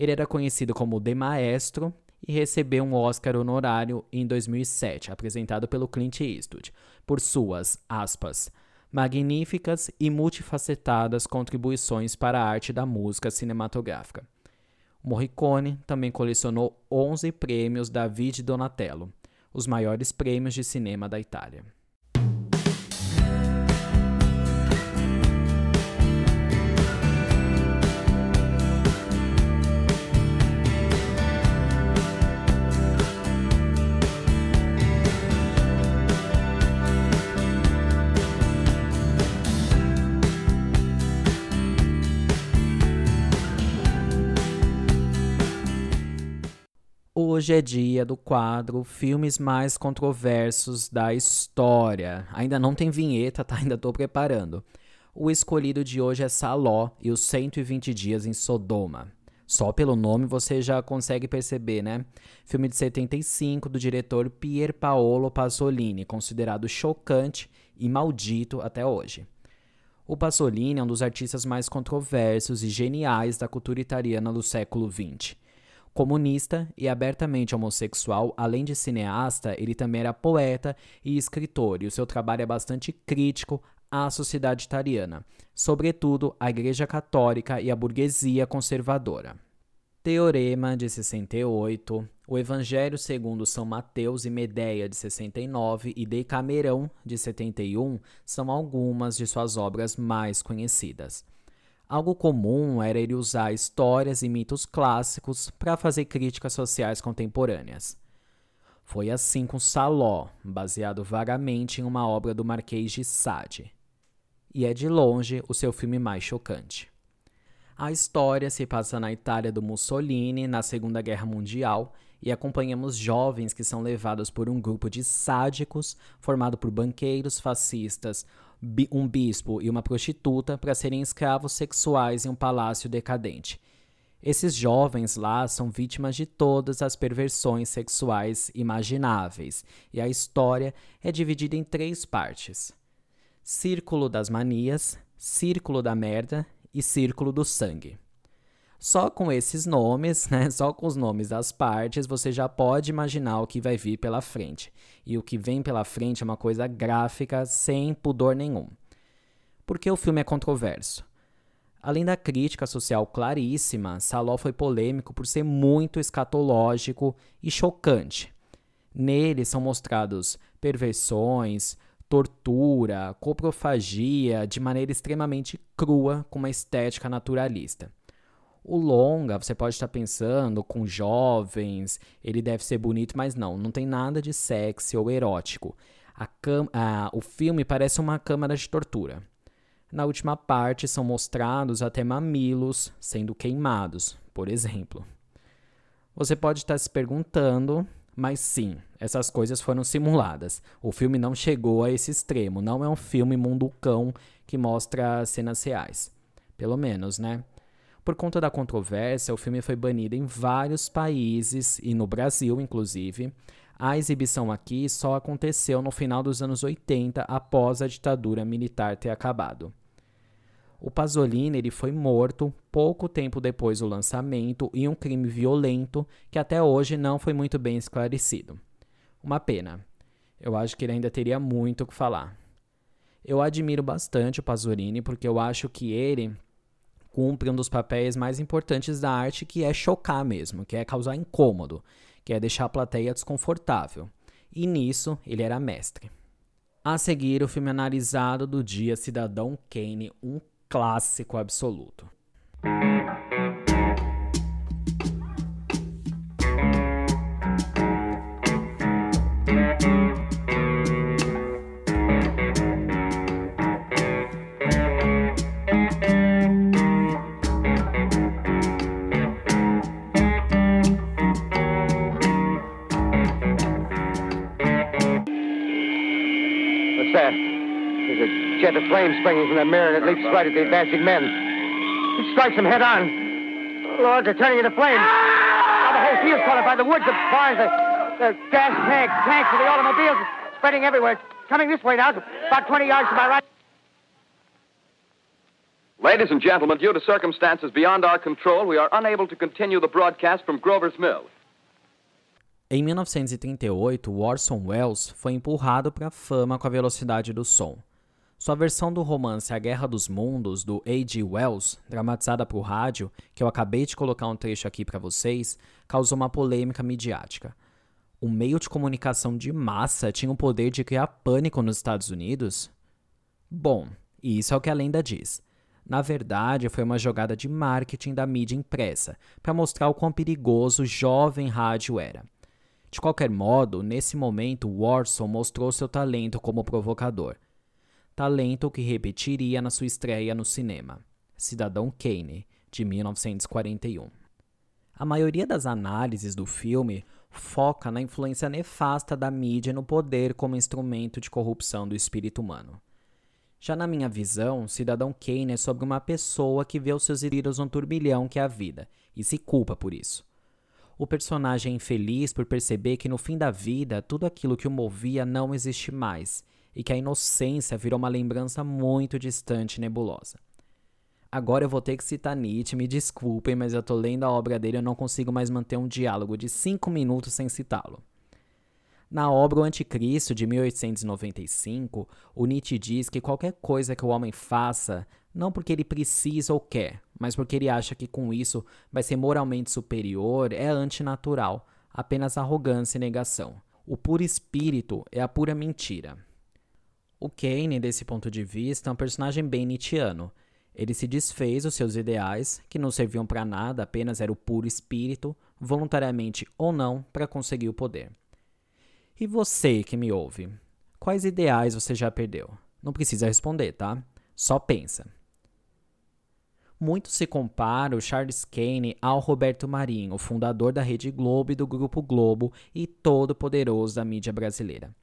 Ele 0.00 0.12
era 0.12 0.26
conhecido 0.26 0.72
como 0.72 0.98
The 0.98 1.14
Maestro 1.14 1.92
e 2.26 2.32
recebeu 2.32 2.82
um 2.82 2.94
Oscar 2.94 3.36
honorário 3.36 4.02
em 4.10 4.26
2007, 4.26 5.12
apresentado 5.12 5.68
pelo 5.68 5.86
Clint 5.86 6.20
Eastwood, 6.22 6.72
por 7.06 7.20
suas, 7.20 7.78
aspas, 7.86 8.50
magníficas 8.90 9.90
e 10.00 10.08
multifacetadas 10.08 11.26
contribuições 11.26 12.16
para 12.16 12.40
a 12.40 12.48
arte 12.48 12.72
da 12.72 12.86
música 12.86 13.30
cinematográfica. 13.30 14.26
Morricone 15.04 15.78
também 15.86 16.10
colecionou 16.10 16.82
11 16.90 17.30
prêmios 17.32 17.90
David 17.90 18.42
Donatello, 18.42 19.12
os 19.52 19.66
maiores 19.66 20.12
prêmios 20.12 20.54
de 20.54 20.64
cinema 20.64 21.10
da 21.10 21.20
Itália. 21.20 21.62
Hoje 47.32 47.54
é 47.54 47.62
dia 47.62 48.04
do 48.04 48.16
quadro 48.16 48.82
Filmes 48.82 49.38
Mais 49.38 49.76
Controversos 49.78 50.88
da 50.88 51.14
História. 51.14 52.26
Ainda 52.32 52.58
não 52.58 52.74
tem 52.74 52.90
vinheta, 52.90 53.44
tá? 53.44 53.54
Ainda 53.62 53.78
tô 53.78 53.92
preparando. 53.92 54.64
O 55.14 55.30
escolhido 55.30 55.84
de 55.84 56.00
hoje 56.00 56.24
é 56.24 56.28
Saló 56.28 56.90
e 57.00 57.08
os 57.08 57.20
120 57.20 57.94
Dias 57.94 58.26
em 58.26 58.32
Sodoma. 58.32 59.12
Só 59.46 59.70
pelo 59.70 59.94
nome 59.94 60.26
você 60.26 60.60
já 60.60 60.82
consegue 60.82 61.28
perceber, 61.28 61.82
né? 61.82 62.04
Filme 62.44 62.68
de 62.68 62.74
75 62.74 63.68
do 63.68 63.78
diretor 63.78 64.28
Pier 64.28 64.74
Paolo 64.74 65.30
Pasolini, 65.30 66.04
considerado 66.04 66.68
chocante 66.68 67.48
e 67.78 67.88
maldito 67.88 68.60
até 68.60 68.84
hoje. 68.84 69.24
O 70.04 70.16
Pasolini 70.16 70.80
é 70.80 70.82
um 70.82 70.86
dos 70.88 71.00
artistas 71.00 71.44
mais 71.44 71.68
controversos 71.68 72.64
e 72.64 72.68
geniais 72.68 73.38
da 73.38 73.46
cultura 73.46 73.80
italiana 73.80 74.32
do 74.32 74.42
século 74.42 74.90
XX. 74.90 75.36
Comunista 76.00 76.66
e 76.78 76.88
abertamente 76.88 77.54
homossexual, 77.54 78.32
além 78.34 78.64
de 78.64 78.74
cineasta, 78.74 79.54
ele 79.60 79.74
também 79.74 80.00
era 80.00 80.14
poeta 80.14 80.74
e 81.04 81.18
escritor, 81.18 81.82
e 81.82 81.86
o 81.86 81.90
seu 81.90 82.06
trabalho 82.06 82.40
é 82.40 82.46
bastante 82.46 82.90
crítico 82.90 83.62
à 83.90 84.08
sociedade 84.08 84.64
italiana, 84.64 85.22
sobretudo 85.54 86.34
à 86.40 86.48
Igreja 86.48 86.86
Católica 86.86 87.60
e 87.60 87.70
à 87.70 87.76
burguesia 87.76 88.46
conservadora. 88.46 89.36
Teorema 90.02 90.74
de 90.74 90.88
68, 90.88 92.08
O 92.26 92.38
Evangelho 92.38 92.96
segundo 92.96 93.44
São 93.44 93.66
Mateus 93.66 94.24
e 94.24 94.30
Medeia 94.30 94.88
de 94.88 94.96
69 94.96 95.92
e 95.94 96.06
Decamerão 96.06 96.90
de 97.04 97.18
71 97.18 98.00
são 98.24 98.50
algumas 98.50 99.18
de 99.18 99.26
suas 99.26 99.58
obras 99.58 99.96
mais 99.96 100.40
conhecidas. 100.40 101.26
Algo 101.90 102.14
comum 102.14 102.80
era 102.80 103.00
ele 103.00 103.16
usar 103.16 103.52
histórias 103.52 104.22
e 104.22 104.28
mitos 104.28 104.64
clássicos 104.64 105.50
para 105.50 105.76
fazer 105.76 106.04
críticas 106.04 106.52
sociais 106.52 107.00
contemporâneas. 107.00 107.98
Foi 108.84 109.10
assim 109.10 109.44
com 109.44 109.58
Saló, 109.58 110.28
baseado 110.44 111.02
vagamente 111.02 111.80
em 111.80 111.84
uma 111.84 112.06
obra 112.06 112.32
do 112.32 112.44
Marquês 112.44 112.92
de 112.92 113.04
Sade. 113.04 113.74
E 114.54 114.64
é 114.64 114.72
de 114.72 114.88
longe 114.88 115.42
o 115.48 115.52
seu 115.52 115.72
filme 115.72 115.98
mais 115.98 116.22
chocante. 116.22 116.88
A 117.76 117.90
história 117.90 118.50
se 118.50 118.64
passa 118.66 119.00
na 119.00 119.10
Itália 119.10 119.50
do 119.50 119.60
Mussolini 119.60 120.46
na 120.46 120.62
Segunda 120.62 121.02
Guerra 121.02 121.26
Mundial 121.26 121.92
e 122.22 122.30
acompanhamos 122.30 122.94
jovens 122.94 123.52
que 123.52 123.64
são 123.64 123.82
levados 123.82 124.30
por 124.30 124.48
um 124.48 124.60
grupo 124.60 124.88
de 124.88 125.02
sádicos 125.02 125.96
formado 126.20 126.56
por 126.56 126.70
banqueiros 126.70 127.40
fascistas, 127.40 128.24
um 128.90 129.08
bispo 129.08 129.62
e 129.62 129.70
uma 129.70 129.82
prostituta 129.82 130.58
para 130.58 130.74
serem 130.74 131.00
escravos 131.00 131.52
sexuais 131.52 132.24
em 132.24 132.28
um 132.28 132.34
palácio 132.34 132.88
decadente. 132.88 133.60
Esses 134.22 134.54
jovens 134.54 135.16
lá 135.16 135.48
são 135.48 135.70
vítimas 135.70 136.14
de 136.14 136.26
todas 136.26 136.82
as 136.82 136.94
perversões 136.94 137.70
sexuais 137.70 138.50
imagináveis, 138.54 139.64
e 139.92 140.00
a 140.00 140.06
história 140.06 140.74
é 141.02 141.10
dividida 141.10 141.56
em 141.56 141.64
três 141.64 142.04
partes: 142.04 142.70
Círculo 143.42 144.10
das 144.10 144.28
Manias, 144.28 144.98
Círculo 145.16 145.82
da 145.82 145.94
Merda 145.94 146.46
e 146.72 146.82
Círculo 146.82 147.32
do 147.32 147.44
Sangue. 147.44 147.98
Só 148.82 149.10
com 149.10 149.30
esses 149.30 149.66
nomes, 149.66 150.26
né, 150.30 150.48
só 150.48 150.72
com 150.72 150.86
os 150.86 150.96
nomes 150.96 151.28
das 151.28 151.52
partes, 151.52 152.06
você 152.06 152.32
já 152.32 152.48
pode 152.48 152.90
imaginar 152.90 153.42
o 153.42 153.46
que 153.46 153.60
vai 153.60 153.76
vir 153.76 153.98
pela 153.98 154.22
frente. 154.22 154.72
E 155.04 155.18
o 155.18 155.22
que 155.22 155.36
vem 155.36 155.62
pela 155.62 155.84
frente 155.84 156.22
é 156.22 156.24
uma 156.24 156.36
coisa 156.36 156.66
gráfica 156.66 157.44
sem 157.44 157.92
pudor 157.92 158.34
nenhum. 158.34 158.66
Por 159.66 159.78
que 159.78 159.90
o 159.90 159.96
filme 159.96 160.22
é 160.22 160.24
controverso? 160.24 161.04
Além 161.82 162.06
da 162.06 162.16
crítica 162.16 162.66
social 162.66 163.06
claríssima, 163.06 164.00
Saló 164.00 164.38
foi 164.38 164.52
polêmico 164.52 165.12
por 165.12 165.26
ser 165.26 165.42
muito 165.42 166.00
escatológico 166.00 167.14
e 167.42 167.50
chocante. 167.50 168.32
Nele 168.94 169.44
são 169.44 169.60
mostrados 169.60 170.38
perversões, 170.58 171.76
tortura, 172.08 173.14
coprofagia 173.20 174.46
de 174.46 174.58
maneira 174.58 174.90
extremamente 174.90 175.60
crua, 175.76 176.26
com 176.30 176.38
uma 176.38 176.50
estética 176.50 177.08
naturalista. 177.10 177.92
O 178.62 178.76
longa, 178.76 179.38
você 179.38 179.54
pode 179.54 179.74
estar 179.74 179.88
pensando 179.88 180.62
com 180.62 180.86
jovens, 180.86 181.98
ele 182.22 182.42
deve 182.42 182.64
ser 182.64 182.78
bonito, 182.78 183.16
mas 183.16 183.34
não, 183.34 183.56
não 183.56 183.70
tem 183.70 183.86
nada 183.86 184.20
de 184.20 184.32
sexy 184.32 184.96
ou 184.96 185.10
erótico. 185.10 185.74
A 186.14 186.26
cam 186.26 186.68
a, 186.72 187.08
o 187.12 187.20
filme 187.20 187.64
parece 187.64 188.00
uma 188.00 188.18
câmara 188.18 188.54
de 188.54 188.68
tortura. 188.68 189.22
Na 189.90 190.04
última 190.04 190.36
parte 190.36 190.86
são 190.86 191.02
mostrados 191.02 191.82
até 191.82 192.04
mamilos 192.04 192.92
sendo 193.00 193.34
queimados, 193.34 194.16
por 194.32 194.48
exemplo. 194.48 195.04
Você 196.14 196.36
pode 196.36 196.60
estar 196.60 196.78
se 196.78 196.88
perguntando, 196.88 197.86
mas 198.14 198.38
sim, 198.40 198.76
essas 198.98 199.30
coisas 199.30 199.60
foram 199.60 199.82
simuladas. 199.82 200.62
O 200.82 200.92
filme 200.92 201.18
não 201.18 201.34
chegou 201.34 201.82
a 201.82 201.90
esse 201.90 202.10
extremo, 202.10 202.60
não 202.60 202.84
é 202.84 202.88
um 202.88 202.96
filme 202.96 203.36
mundo 203.36 203.72
cão 203.80 204.12
que 204.46 204.58
mostra 204.58 205.24
cenas 205.24 205.62
reais. 205.62 206.12
Pelo 206.56 206.76
menos, 206.76 207.18
né? 207.18 207.42
Por 208.04 208.14
conta 208.14 208.40
da 208.40 208.50
controvérsia, 208.50 209.34
o 209.34 209.36
filme 209.36 209.60
foi 209.60 209.76
banido 209.76 210.14
em 210.14 210.24
vários 210.24 210.88
países 210.88 211.78
e 211.82 211.94
no 211.94 212.06
Brasil, 212.06 212.60
inclusive. 212.60 213.32
A 213.78 213.96
exibição 213.96 214.50
aqui 214.50 214.88
só 214.88 215.14
aconteceu 215.14 215.80
no 215.80 215.90
final 215.90 216.22
dos 216.22 216.42
anos 216.42 216.62
80, 216.62 217.22
após 217.22 217.80
a 217.80 217.86
ditadura 217.86 218.44
militar 218.44 218.96
ter 218.96 219.10
acabado. 219.10 219.72
O 220.80 220.90
Pasolini 220.90 221.58
ele 221.58 221.70
foi 221.70 221.92
morto 221.92 222.52
pouco 222.72 223.06
tempo 223.06 223.38
depois 223.38 223.80
do 223.80 223.86
lançamento 223.86 224.70
em 224.72 224.88
um 224.88 224.94
crime 224.94 225.28
violento 225.28 226.06
que 226.30 226.38
até 226.38 226.62
hoje 226.62 226.96
não 226.96 227.18
foi 227.18 227.34
muito 227.34 227.58
bem 227.58 227.76
esclarecido. 227.76 228.58
Uma 229.22 229.38
pena. 229.38 229.84
Eu 230.40 230.56
acho 230.56 230.74
que 230.74 230.86
ele 230.86 230.92
ainda 230.92 231.10
teria 231.10 231.38
muito 231.38 231.84
o 231.84 231.86
que 231.86 231.92
falar. 231.92 232.34
Eu 233.22 233.42
admiro 233.42 233.82
bastante 233.82 234.40
o 234.40 234.42
Pasolini 234.42 235.02
porque 235.02 235.28
eu 235.28 235.38
acho 235.38 235.68
que 235.68 235.92
ele 235.92 236.34
cumpre 237.10 237.50
um 237.50 237.54
dos 237.54 237.68
papéis 237.68 238.16
mais 238.16 238.38
importantes 238.38 239.00
da 239.00 239.10
arte, 239.10 239.44
que 239.44 239.64
é 239.64 239.72
chocar 239.72 240.24
mesmo, 240.24 240.64
que 240.64 240.76
é 240.76 240.84
causar 240.84 241.14
incômodo, 241.14 241.82
que 242.24 242.32
é 242.32 242.40
deixar 242.40 242.66
a 242.66 242.68
plateia 242.68 243.12
desconfortável. 243.12 244.08
E 244.54 244.66
nisso 244.66 245.18
ele 245.26 245.42
era 245.42 245.60
mestre. 245.60 246.10
A 246.82 246.96
seguir, 246.96 247.42
o 247.42 247.48
filme 247.48 247.70
analisado 247.70 248.46
do 248.46 248.64
dia 248.64 248.96
Cidadão 248.96 249.58
Kane, 249.68 250.12
um 250.22 250.40
clássico 250.68 251.36
absoluto. 251.36 252.08
Jet 278.60 278.76
of 278.76 278.84
flame 278.88 279.16
springing 279.20 279.48
from 279.48 279.56
the 279.56 279.64
mirror, 279.64 279.96
and 279.96 280.04
it 280.04 280.06
leaps 280.06 280.22
right 280.32 280.46
at 280.46 280.52
the 280.52 280.62
advancing 280.62 281.04
men. 281.04 281.24
It 281.24 282.32
strikes 282.32 282.56
them 282.56 282.64
head 282.64 282.82
on. 282.82 283.08
Lord, 283.98 284.24
they're 284.24 284.34
turning 284.34 284.58
into 284.58 284.70
flames. 284.76 285.00
Now 285.00 285.92
the 285.92 286.02
whole 286.04 286.18
field's 286.22 286.44
caught 286.44 286.58
up 286.58 286.64
by 286.64 286.76
the 286.76 286.84
woods, 286.84 287.04
the 287.04 287.16
barns, 287.32 287.58
the, 287.58 287.68
the 288.20 288.28
gas 288.52 288.72
tanks, 288.88 289.14
tanks 289.24 289.48
of 289.52 289.58
the 289.58 289.66
automobiles, 289.66 290.20
spreading 290.58 290.84
everywhere. 290.84 291.12
It's 291.12 291.48
coming 291.48 291.68
this 291.68 291.82
way 291.82 291.96
now, 291.96 292.10
about 292.10 292.68
20 292.68 292.86
yards 292.86 293.08
to 293.08 293.16
my 293.16 293.28
right. 293.28 293.44
Ladies 296.02 296.30
and 296.30 296.40
gentlemen, 296.40 296.78
due 296.78 296.94
to 296.94 297.00
circumstances 297.00 297.70
beyond 297.70 298.04
our 298.04 298.18
control, 298.18 298.66
we 298.66 298.78
are 298.78 298.88
unable 298.92 299.28
to 299.28 299.36
continue 299.36 299.80
the 299.80 299.88
broadcast 299.88 300.44
from 300.46 300.58
Grover's 300.58 300.98
Mill. 300.98 301.24
Em 302.70 302.82
1938, 302.84 304.08
Orson 304.08 304.62
Welles 304.64 305.10
foi 305.10 305.32
empurrado 305.32 305.90
para 305.90 306.06
a 306.06 306.10
fama 306.10 306.58
com 306.58 306.68
a 306.68 306.70
velocidade 306.70 307.32
do 307.32 307.44
som. 307.44 307.76
Sua 308.40 308.54
versão 308.54 308.90
do 308.90 309.02
romance 309.02 309.52
A 309.52 309.58
Guerra 309.58 309.86
dos 309.86 310.08
Mundos, 310.08 310.64
do 310.64 310.82
A.G. 310.86 311.22
Wells, 311.22 311.76
dramatizada 311.90 312.46
para 312.46 312.56
o 312.56 312.62
rádio, 312.62 313.12
que 313.34 313.42
eu 313.42 313.46
acabei 313.46 313.84
de 313.84 313.94
colocar 313.94 314.26
um 314.28 314.34
trecho 314.34 314.66
aqui 314.66 314.82
para 314.82 314.98
vocês, 314.98 315.58
causou 315.86 316.16
uma 316.16 316.30
polêmica 316.30 316.82
midiática. 316.82 317.54
O 318.18 318.30
meio 318.30 318.58
de 318.58 318.66
comunicação 318.66 319.36
de 319.36 319.52
massa 319.52 320.10
tinha 320.10 320.32
o 320.32 320.36
poder 320.36 320.70
de 320.70 320.82
criar 320.82 321.06
pânico 321.06 321.60
nos 321.60 321.76
Estados 321.76 322.08
Unidos? 322.08 322.70
Bom, 323.50 323.88
isso 324.22 324.54
é 324.54 324.56
o 324.56 324.60
que 324.60 324.70
a 324.70 324.74
lenda 324.74 325.02
diz. 325.02 325.42
Na 325.86 326.00
verdade, 326.00 326.70
foi 326.70 326.82
uma 326.82 326.98
jogada 326.98 327.36
de 327.36 327.46
marketing 327.46 328.14
da 328.14 328.26
mídia 328.26 328.56
impressa 328.56 329.18
para 329.42 329.52
mostrar 329.52 329.86
o 329.90 329.94
quão 329.94 330.10
perigoso 330.10 330.84
o 330.84 330.86
jovem 330.86 331.46
rádio 331.46 332.00
era. 332.00 332.24
De 332.90 333.02
qualquer 333.02 333.28
modo, 333.28 333.82
nesse 333.82 334.16
momento, 334.16 334.66
Warson 334.66 335.26
mostrou 335.26 335.70
seu 335.70 335.86
talento 335.86 336.40
como 336.40 336.64
provocador. 336.64 337.36
Talento 338.20 338.70
que 338.70 338.82
repetiria 338.82 339.62
na 339.62 339.70
sua 339.70 339.86
estreia 339.86 340.34
no 340.34 340.44
cinema, 340.44 341.02
Cidadão 341.38 341.90
Kane, 341.90 342.46
de 342.70 342.84
1941. 342.84 344.10
A 344.94 345.06
maioria 345.06 345.46
das 345.46 345.64
análises 345.64 346.34
do 346.34 346.44
filme 346.44 347.02
foca 347.30 347.90
na 347.90 347.98
influência 347.98 348.50
nefasta 348.50 349.16
da 349.16 349.30
mídia 349.30 349.72
no 349.72 349.82
poder 349.82 350.34
como 350.34 350.54
instrumento 350.54 351.18
de 351.18 351.30
corrupção 351.30 351.88
do 351.88 351.96
espírito 351.96 352.42
humano. 352.42 352.78
Já 353.58 353.74
na 353.74 353.86
minha 353.86 354.06
visão, 354.06 354.68
Cidadão 354.68 355.14
Kane 355.18 355.54
é 355.54 355.56
sobre 355.56 355.82
uma 355.82 355.98
pessoa 355.98 356.62
que 356.62 356.78
vê 356.78 356.92
os 356.92 357.04
seus 357.04 357.22
irmãos 357.22 357.58
no 357.58 357.70
turbilhão 357.70 358.28
que 358.28 358.38
é 358.38 358.42
a 358.42 358.46
vida 358.46 358.86
e 359.16 359.24
se 359.24 359.38
culpa 359.38 359.74
por 359.74 359.94
isso. 359.94 360.26
O 360.98 361.06
personagem 361.06 361.72
é 361.72 361.76
infeliz 361.76 362.34
por 362.34 362.44
perceber 362.44 362.98
que 362.98 363.08
no 363.08 363.16
fim 363.16 363.38
da 363.38 363.50
vida 363.50 364.02
tudo 364.02 364.26
aquilo 364.26 364.58
que 364.58 364.68
o 364.68 364.70
movia 364.70 365.24
não 365.24 365.54
existe 365.54 365.90
mais 365.90 366.44
e 366.74 366.82
que 366.82 366.92
a 366.92 366.96
inocência 366.96 367.76
virou 367.76 367.98
uma 367.98 368.08
lembrança 368.08 368.62
muito 368.62 369.18
distante 369.18 369.76
e 369.76 369.80
nebulosa. 369.80 370.38
Agora 371.32 371.64
eu 371.64 371.68
vou 371.68 371.80
ter 371.80 371.96
que 371.96 372.02
citar 372.02 372.34
Nietzsche, 372.34 372.74
me 372.74 372.88
desculpem, 372.88 373.54
mas 373.54 373.72
eu 373.72 373.82
tô 373.82 373.94
lendo 373.94 374.24
a 374.24 374.30
obra 374.30 374.58
dele 374.58 374.76
e 374.76 374.78
eu 374.78 374.82
não 374.82 374.96
consigo 374.96 375.30
mais 375.30 375.48
manter 375.48 375.76
um 375.76 375.86
diálogo 375.86 376.36
de 376.36 376.48
cinco 376.48 376.90
minutos 376.90 377.32
sem 377.32 377.48
citá-lo. 377.48 378.02
Na 379.08 379.30
obra 379.30 379.60
O 379.60 379.62
Anticristo, 379.62 380.34
de 380.34 380.46
1895, 380.46 382.08
o 382.34 382.46
Nietzsche 382.46 382.78
diz 382.78 383.08
que 383.08 383.20
qualquer 383.20 383.52
coisa 383.60 383.94
que 383.94 384.04
o 384.04 384.08
homem 384.08 384.30
faça, 384.30 385.06
não 385.34 385.52
porque 385.52 385.72
ele 385.72 385.84
precisa 385.84 386.52
ou 386.52 386.60
quer, 386.60 387.00
mas 387.18 387.36
porque 387.36 387.56
ele 387.56 387.68
acha 387.68 387.94
que 387.94 388.06
com 388.06 388.32
isso 388.32 388.64
vai 388.92 389.02
ser 389.02 389.16
moralmente 389.16 389.70
superior, 389.70 390.52
é 390.52 390.68
antinatural, 390.68 391.66
apenas 391.92 392.38
arrogância 392.38 392.98
e 392.98 393.00
negação. 393.00 393.60
O 393.86 393.96
puro 393.96 394.22
espírito 394.22 395.04
é 395.10 395.20
a 395.20 395.28
pura 395.28 395.54
mentira. 395.54 396.16
O 397.20 397.28
Kane, 397.28 397.78
desse 397.78 398.02
ponto 398.02 398.30
de 398.30 398.42
vista, 398.42 398.88
é 398.88 398.92
um 398.94 398.96
personagem 398.96 399.46
bem 399.46 399.66
nietzschiano. 399.66 400.32
Ele 400.74 400.94
se 400.94 401.06
desfez 401.06 401.64
dos 401.64 401.74
seus 401.74 401.94
ideais, 401.94 402.62
que 402.66 402.78
não 402.78 402.90
serviam 402.90 403.26
para 403.26 403.44
nada, 403.44 403.82
apenas 403.82 404.22
era 404.22 404.32
o 404.32 404.36
puro 404.36 404.66
espírito, 404.66 405.36
voluntariamente 405.60 406.46
ou 406.56 406.72
não, 406.72 407.04
para 407.12 407.26
conseguir 407.26 407.68
o 407.68 407.74
poder. 407.74 408.10
E 409.20 409.26
você 409.26 409.82
que 409.82 409.98
me 409.98 410.10
ouve, 410.10 410.48
quais 410.98 411.26
ideais 411.26 411.74
você 411.74 411.94
já 411.94 412.10
perdeu? 412.10 412.50
Não 412.82 412.90
precisa 412.90 413.26
responder, 413.26 413.72
tá? 413.72 414.02
Só 414.34 414.58
pensa. 414.58 415.06
Muito 416.80 417.10
se 417.10 417.26
compara 417.26 417.94
o 417.94 418.00
Charles 418.00 418.46
Kane 418.46 418.96
ao 419.02 419.18
Roberto 419.18 419.68
Marinho, 419.68 420.16
fundador 420.16 420.72
da 420.72 420.80
Rede 420.80 421.10
Globo 421.10 421.52
e 421.52 421.54
do 421.54 421.66
Grupo 421.66 422.00
Globo 422.00 422.50
e 422.74 422.86
todo 422.86 423.34
poderoso 423.34 423.96
da 423.96 424.06
mídia 424.06 424.32
brasileira. 424.32 424.94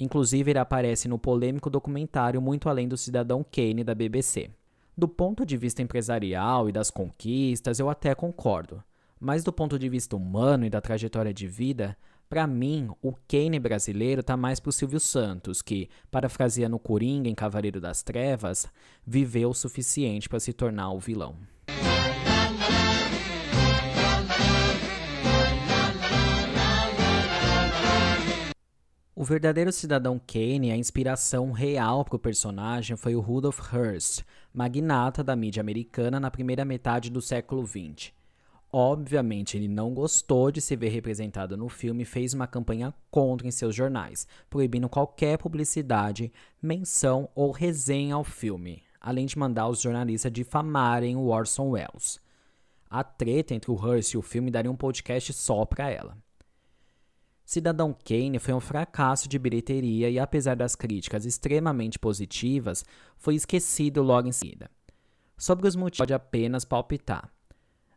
Inclusive, 0.00 0.50
ele 0.50 0.58
aparece 0.58 1.06
no 1.08 1.18
polêmico 1.18 1.68
documentário 1.68 2.40
Muito 2.40 2.70
Além 2.70 2.88
do 2.88 2.96
Cidadão 2.96 3.44
Kane 3.44 3.84
da 3.84 3.94
BBC. 3.94 4.48
Do 4.96 5.06
ponto 5.06 5.44
de 5.44 5.58
vista 5.58 5.82
empresarial 5.82 6.70
e 6.70 6.72
das 6.72 6.90
conquistas, 6.90 7.78
eu 7.78 7.90
até 7.90 8.14
concordo. 8.14 8.82
Mas 9.20 9.44
do 9.44 9.52
ponto 9.52 9.78
de 9.78 9.90
vista 9.90 10.16
humano 10.16 10.64
e 10.64 10.70
da 10.70 10.80
trajetória 10.80 11.34
de 11.34 11.46
vida, 11.46 11.94
para 12.30 12.46
mim, 12.46 12.88
o 13.02 13.12
Kane 13.28 13.58
brasileiro 13.58 14.22
tá 14.22 14.38
mais 14.38 14.58
pro 14.58 14.72
Silvio 14.72 14.98
Santos, 14.98 15.60
que, 15.60 15.90
parafraseando 16.10 16.78
Coringa 16.78 17.28
em 17.28 17.34
Cavaleiro 17.34 17.78
das 17.78 18.02
Trevas, 18.02 18.66
viveu 19.06 19.50
o 19.50 19.54
suficiente 19.54 20.30
para 20.30 20.40
se 20.40 20.54
tornar 20.54 20.92
o 20.92 20.98
vilão. 20.98 21.36
O 29.20 29.22
verdadeiro 29.22 29.70
cidadão 29.70 30.18
Kane, 30.18 30.72
a 30.72 30.76
inspiração 30.78 31.52
real 31.52 32.06
para 32.06 32.16
o 32.16 32.18
personagem, 32.18 32.96
foi 32.96 33.14
o 33.14 33.20
Rudolph 33.20 33.60
Hearst, 33.70 34.22
magnata 34.50 35.22
da 35.22 35.36
mídia 35.36 35.60
americana 35.60 36.18
na 36.18 36.30
primeira 36.30 36.64
metade 36.64 37.10
do 37.10 37.20
século 37.20 37.66
XX. 37.66 38.12
Obviamente, 38.72 39.58
ele 39.58 39.68
não 39.68 39.92
gostou 39.92 40.50
de 40.50 40.62
se 40.62 40.74
ver 40.74 40.88
representado 40.88 41.54
no 41.54 41.68
filme 41.68 42.04
e 42.04 42.06
fez 42.06 42.32
uma 42.32 42.46
campanha 42.46 42.94
contra 43.10 43.46
em 43.46 43.50
seus 43.50 43.74
jornais, 43.74 44.26
proibindo 44.48 44.88
qualquer 44.88 45.36
publicidade, 45.36 46.32
menção 46.62 47.28
ou 47.34 47.50
resenha 47.50 48.14
ao 48.14 48.24
filme, 48.24 48.82
além 48.98 49.26
de 49.26 49.38
mandar 49.38 49.68
os 49.68 49.82
jornalistas 49.82 50.32
difamarem 50.32 51.14
o 51.14 51.26
Orson 51.26 51.68
Welles. 51.68 52.18
A 52.88 53.04
treta 53.04 53.54
entre 53.54 53.70
o 53.70 53.76
Hearst 53.76 54.14
e 54.14 54.16
o 54.16 54.22
filme 54.22 54.50
daria 54.50 54.70
um 54.70 54.76
podcast 54.76 55.30
só 55.34 55.66
para 55.66 55.90
ela. 55.90 56.16
Cidadão 57.50 57.92
Kane 57.92 58.38
foi 58.38 58.54
um 58.54 58.60
fracasso 58.60 59.28
de 59.28 59.36
bilheteria 59.36 60.08
e, 60.08 60.20
apesar 60.20 60.54
das 60.54 60.76
críticas 60.76 61.24
extremamente 61.24 61.98
positivas, 61.98 62.84
foi 63.16 63.34
esquecido 63.34 64.04
logo 64.04 64.28
em 64.28 64.32
seguida. 64.32 64.70
Sobre 65.36 65.66
os 65.66 65.74
motivos, 65.74 65.98
pode 65.98 66.14
apenas 66.14 66.64
palpitar. 66.64 67.28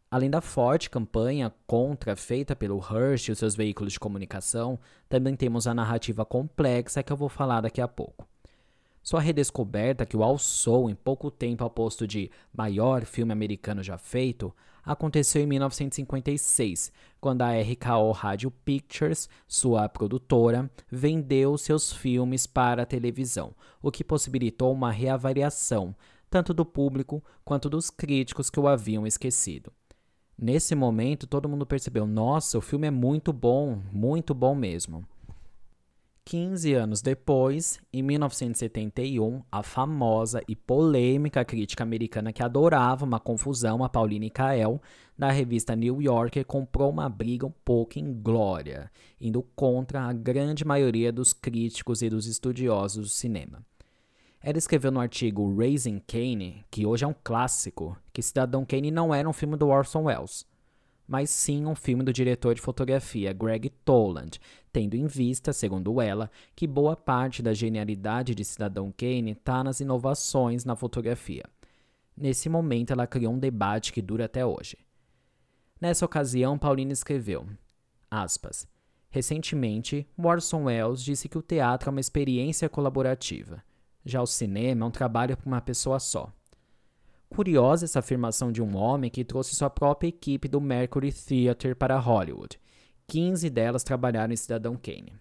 Além 0.09 0.27
da 0.27 0.41
forte 0.41 0.89
campanha 0.89 1.53
contra 1.67 2.15
feita 2.15 2.55
pelo 2.55 2.79
Hearst 2.79 3.27
e 3.27 3.31
os 3.31 3.37
seus 3.37 3.55
veículos 3.55 3.93
de 3.93 3.99
comunicação, 3.99 4.79
também 5.07 5.35
temos 5.35 5.67
a 5.67 5.73
narrativa 5.75 6.25
complexa 6.25 7.03
que 7.03 7.13
eu 7.13 7.17
vou 7.17 7.29
falar 7.29 7.61
daqui 7.61 7.79
a 7.79 7.87
pouco. 7.87 8.27
Sua 9.03 9.21
redescoberta, 9.21 10.03
que 10.03 10.17
o 10.17 10.23
alçou 10.23 10.89
em 10.89 10.95
pouco 10.95 11.29
tempo 11.29 11.63
ao 11.63 11.69
posto 11.69 12.07
de 12.07 12.31
maior 12.51 13.05
filme 13.05 13.31
americano 13.31 13.83
já 13.83 13.99
feito, 13.99 14.51
aconteceu 14.83 15.41
em 15.41 15.47
1956, 15.47 16.91
quando 17.19 17.41
a 17.41 17.51
RKO 17.53 18.11
Radio 18.11 18.51
Pictures, 18.51 19.29
sua 19.47 19.87
produtora, 19.87 20.69
vendeu 20.91 21.57
seus 21.57 21.93
filmes 21.93 22.45
para 22.45 22.83
a 22.83 22.85
televisão, 22.85 23.55
o 23.81 23.91
que 23.91 24.03
possibilitou 24.03 24.73
uma 24.73 24.91
reavaliação, 24.91 25.95
tanto 26.29 26.53
do 26.53 26.65
público 26.65 27.23
quanto 27.45 27.69
dos 27.69 27.89
críticos 27.89 28.49
que 28.49 28.59
o 28.59 28.67
haviam 28.67 29.07
esquecido. 29.07 29.71
Nesse 30.37 30.75
momento, 30.75 31.27
todo 31.27 31.47
mundo 31.47 31.65
percebeu: 31.65 32.05
nossa, 32.07 32.57
o 32.57 32.61
filme 32.61 32.87
é 32.87 32.91
muito 32.91 33.31
bom, 33.31 33.81
muito 33.91 34.33
bom 34.33 34.55
mesmo. 34.55 35.07
15 36.25 36.73
anos 36.73 37.01
depois, 37.01 37.79
em 37.91 38.01
1971, 38.01 39.43
a 39.51 39.61
famosa 39.61 40.41
e 40.47 40.55
polêmica 40.55 41.43
crítica 41.43 41.83
americana 41.83 42.31
que 42.31 42.41
adorava 42.41 43.03
uma 43.03 43.19
confusão, 43.19 43.83
a 43.83 43.89
Pauline 43.89 44.29
Kael, 44.29 44.81
da 45.17 45.29
revista 45.29 45.75
New 45.75 46.01
Yorker, 46.01 46.45
comprou 46.45 46.89
uma 46.89 47.09
briga 47.09 47.45
um 47.45 47.53
pouco 47.65 47.99
inglória, 47.99 48.89
indo 49.19 49.43
contra 49.55 50.03
a 50.03 50.13
grande 50.13 50.63
maioria 50.63 51.11
dos 51.11 51.33
críticos 51.33 52.01
e 52.01 52.09
dos 52.09 52.25
estudiosos 52.25 53.07
do 53.07 53.13
cinema. 53.13 53.61
Ela 54.41 54.57
escreveu 54.57 54.91
no 54.91 54.99
artigo 54.99 55.55
Raising 55.57 56.01
Kane, 56.07 56.65
que 56.71 56.85
hoje 56.85 57.03
é 57.03 57.07
um 57.07 57.15
clássico, 57.23 57.97
que 58.11 58.21
Cidadão 58.21 58.65
Kane 58.65 58.91
não 58.91 59.13
era 59.13 59.27
um 59.27 59.33
filme 59.33 59.57
do 59.57 59.67
Orson 59.67 60.03
Welles, 60.03 60.45
mas 61.07 61.29
sim 61.29 61.65
um 61.65 61.75
filme 61.75 62.03
do 62.03 62.13
diretor 62.13 62.55
de 62.55 62.61
fotografia 62.61 63.33
Greg 63.33 63.69
Toland, 63.83 64.39
tendo 64.71 64.95
em 64.95 65.05
vista, 65.05 65.53
segundo 65.53 66.01
ela, 66.01 66.29
que 66.55 66.65
boa 66.65 66.95
parte 66.95 67.41
da 67.41 67.53
genialidade 67.53 68.33
de 68.33 68.43
Cidadão 68.43 68.91
Kane 68.95 69.31
está 69.31 69.63
nas 69.63 69.79
inovações 69.79 70.65
na 70.65 70.75
fotografia. 70.75 71.43
Nesse 72.15 72.47
momento, 72.49 72.91
ela 72.91 73.07
criou 73.07 73.33
um 73.33 73.39
debate 73.39 73.91
que 73.91 74.01
dura 74.01 74.25
até 74.25 74.45
hoje. 74.45 74.77
Nessa 75.81 76.05
ocasião, 76.05 76.57
Paulina 76.57 76.93
escreveu, 76.93 77.45
aspas, 78.09 78.67
Recentemente, 79.13 80.07
Orson 80.17 80.63
Welles 80.63 81.03
disse 81.03 81.29
que 81.29 81.37
o 81.37 81.41
teatro 81.43 81.87
é 81.87 81.91
uma 81.91 81.99
experiência 81.99 82.67
colaborativa. 82.67 83.63
Já 84.03 84.19
o 84.19 84.25
cinema 84.25 84.85
é 84.85 84.87
um 84.87 84.89
trabalho 84.89 85.37
para 85.37 85.45
uma 85.45 85.61
pessoa 85.61 85.99
só. 85.99 86.33
Curiosa 87.35 87.85
essa 87.85 87.97
afirmação 87.97 88.51
de 88.51 88.61
um 88.61 88.77
homem 88.77 89.09
que 89.09 89.25
trouxe 89.25 89.55
sua 89.55 89.67
própria 89.67 90.07
equipe 90.07 90.47
do 90.47 90.61
Mercury 90.61 91.11
Theatre 91.11 91.73
para 91.73 91.97
Hollywood. 91.97 92.59
15 93.07 93.49
delas 93.49 93.83
trabalharam 93.83 94.31
em 94.31 94.37
Cidadão 94.37 94.75
Kane. 94.75 95.13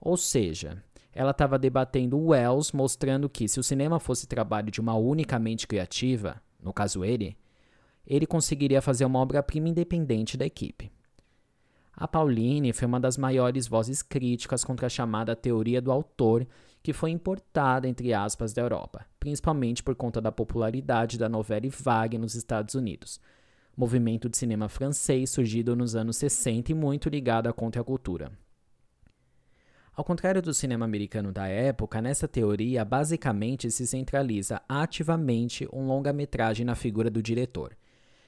Ou 0.00 0.16
seja, 0.16 0.80
ela 1.12 1.32
estava 1.32 1.58
debatendo 1.58 2.18
Wells, 2.18 2.72
mostrando 2.72 3.28
que 3.28 3.48
se 3.48 3.58
o 3.58 3.64
cinema 3.64 3.98
fosse 3.98 4.28
trabalho 4.28 4.70
de 4.70 4.80
uma 4.80 4.94
única 4.94 5.36
mente 5.36 5.66
criativa, 5.66 6.40
no 6.62 6.72
caso 6.72 7.04
ele, 7.04 7.36
ele 8.06 8.26
conseguiria 8.26 8.80
fazer 8.80 9.04
uma 9.04 9.18
obra-prima 9.18 9.68
independente 9.68 10.36
da 10.36 10.46
equipe. 10.46 10.92
A 11.96 12.06
Pauline 12.06 12.72
foi 12.72 12.86
uma 12.86 13.00
das 13.00 13.18
maiores 13.18 13.66
vozes 13.66 14.02
críticas 14.02 14.62
contra 14.62 14.86
a 14.86 14.90
chamada 14.90 15.34
teoria 15.34 15.82
do 15.82 15.90
autor, 15.90 16.46
que 16.84 16.92
foi 16.92 17.10
importada, 17.10 17.88
entre 17.88 18.12
aspas, 18.12 18.52
da 18.52 18.60
Europa, 18.60 19.06
principalmente 19.18 19.82
por 19.82 19.94
conta 19.94 20.20
da 20.20 20.30
popularidade 20.30 21.16
da 21.16 21.30
novela 21.30 21.66
vague 21.70 22.18
nos 22.18 22.34
Estados 22.34 22.74
Unidos, 22.74 23.18
movimento 23.74 24.28
de 24.28 24.36
cinema 24.36 24.68
francês 24.68 25.30
surgido 25.30 25.74
nos 25.74 25.96
anos 25.96 26.18
60 26.18 26.72
e 26.72 26.74
muito 26.74 27.08
ligado 27.08 27.48
à 27.48 27.54
contracultura. 27.54 28.30
Ao 29.96 30.04
contrário 30.04 30.42
do 30.42 30.52
cinema 30.52 30.84
americano 30.84 31.32
da 31.32 31.48
época, 31.48 32.02
nessa 32.02 32.28
teoria 32.28 32.84
basicamente 32.84 33.70
se 33.70 33.86
centraliza 33.86 34.60
ativamente 34.68 35.66
um 35.72 35.86
longa-metragem 35.86 36.66
na 36.66 36.74
figura 36.74 37.08
do 37.08 37.22
diretor, 37.22 37.74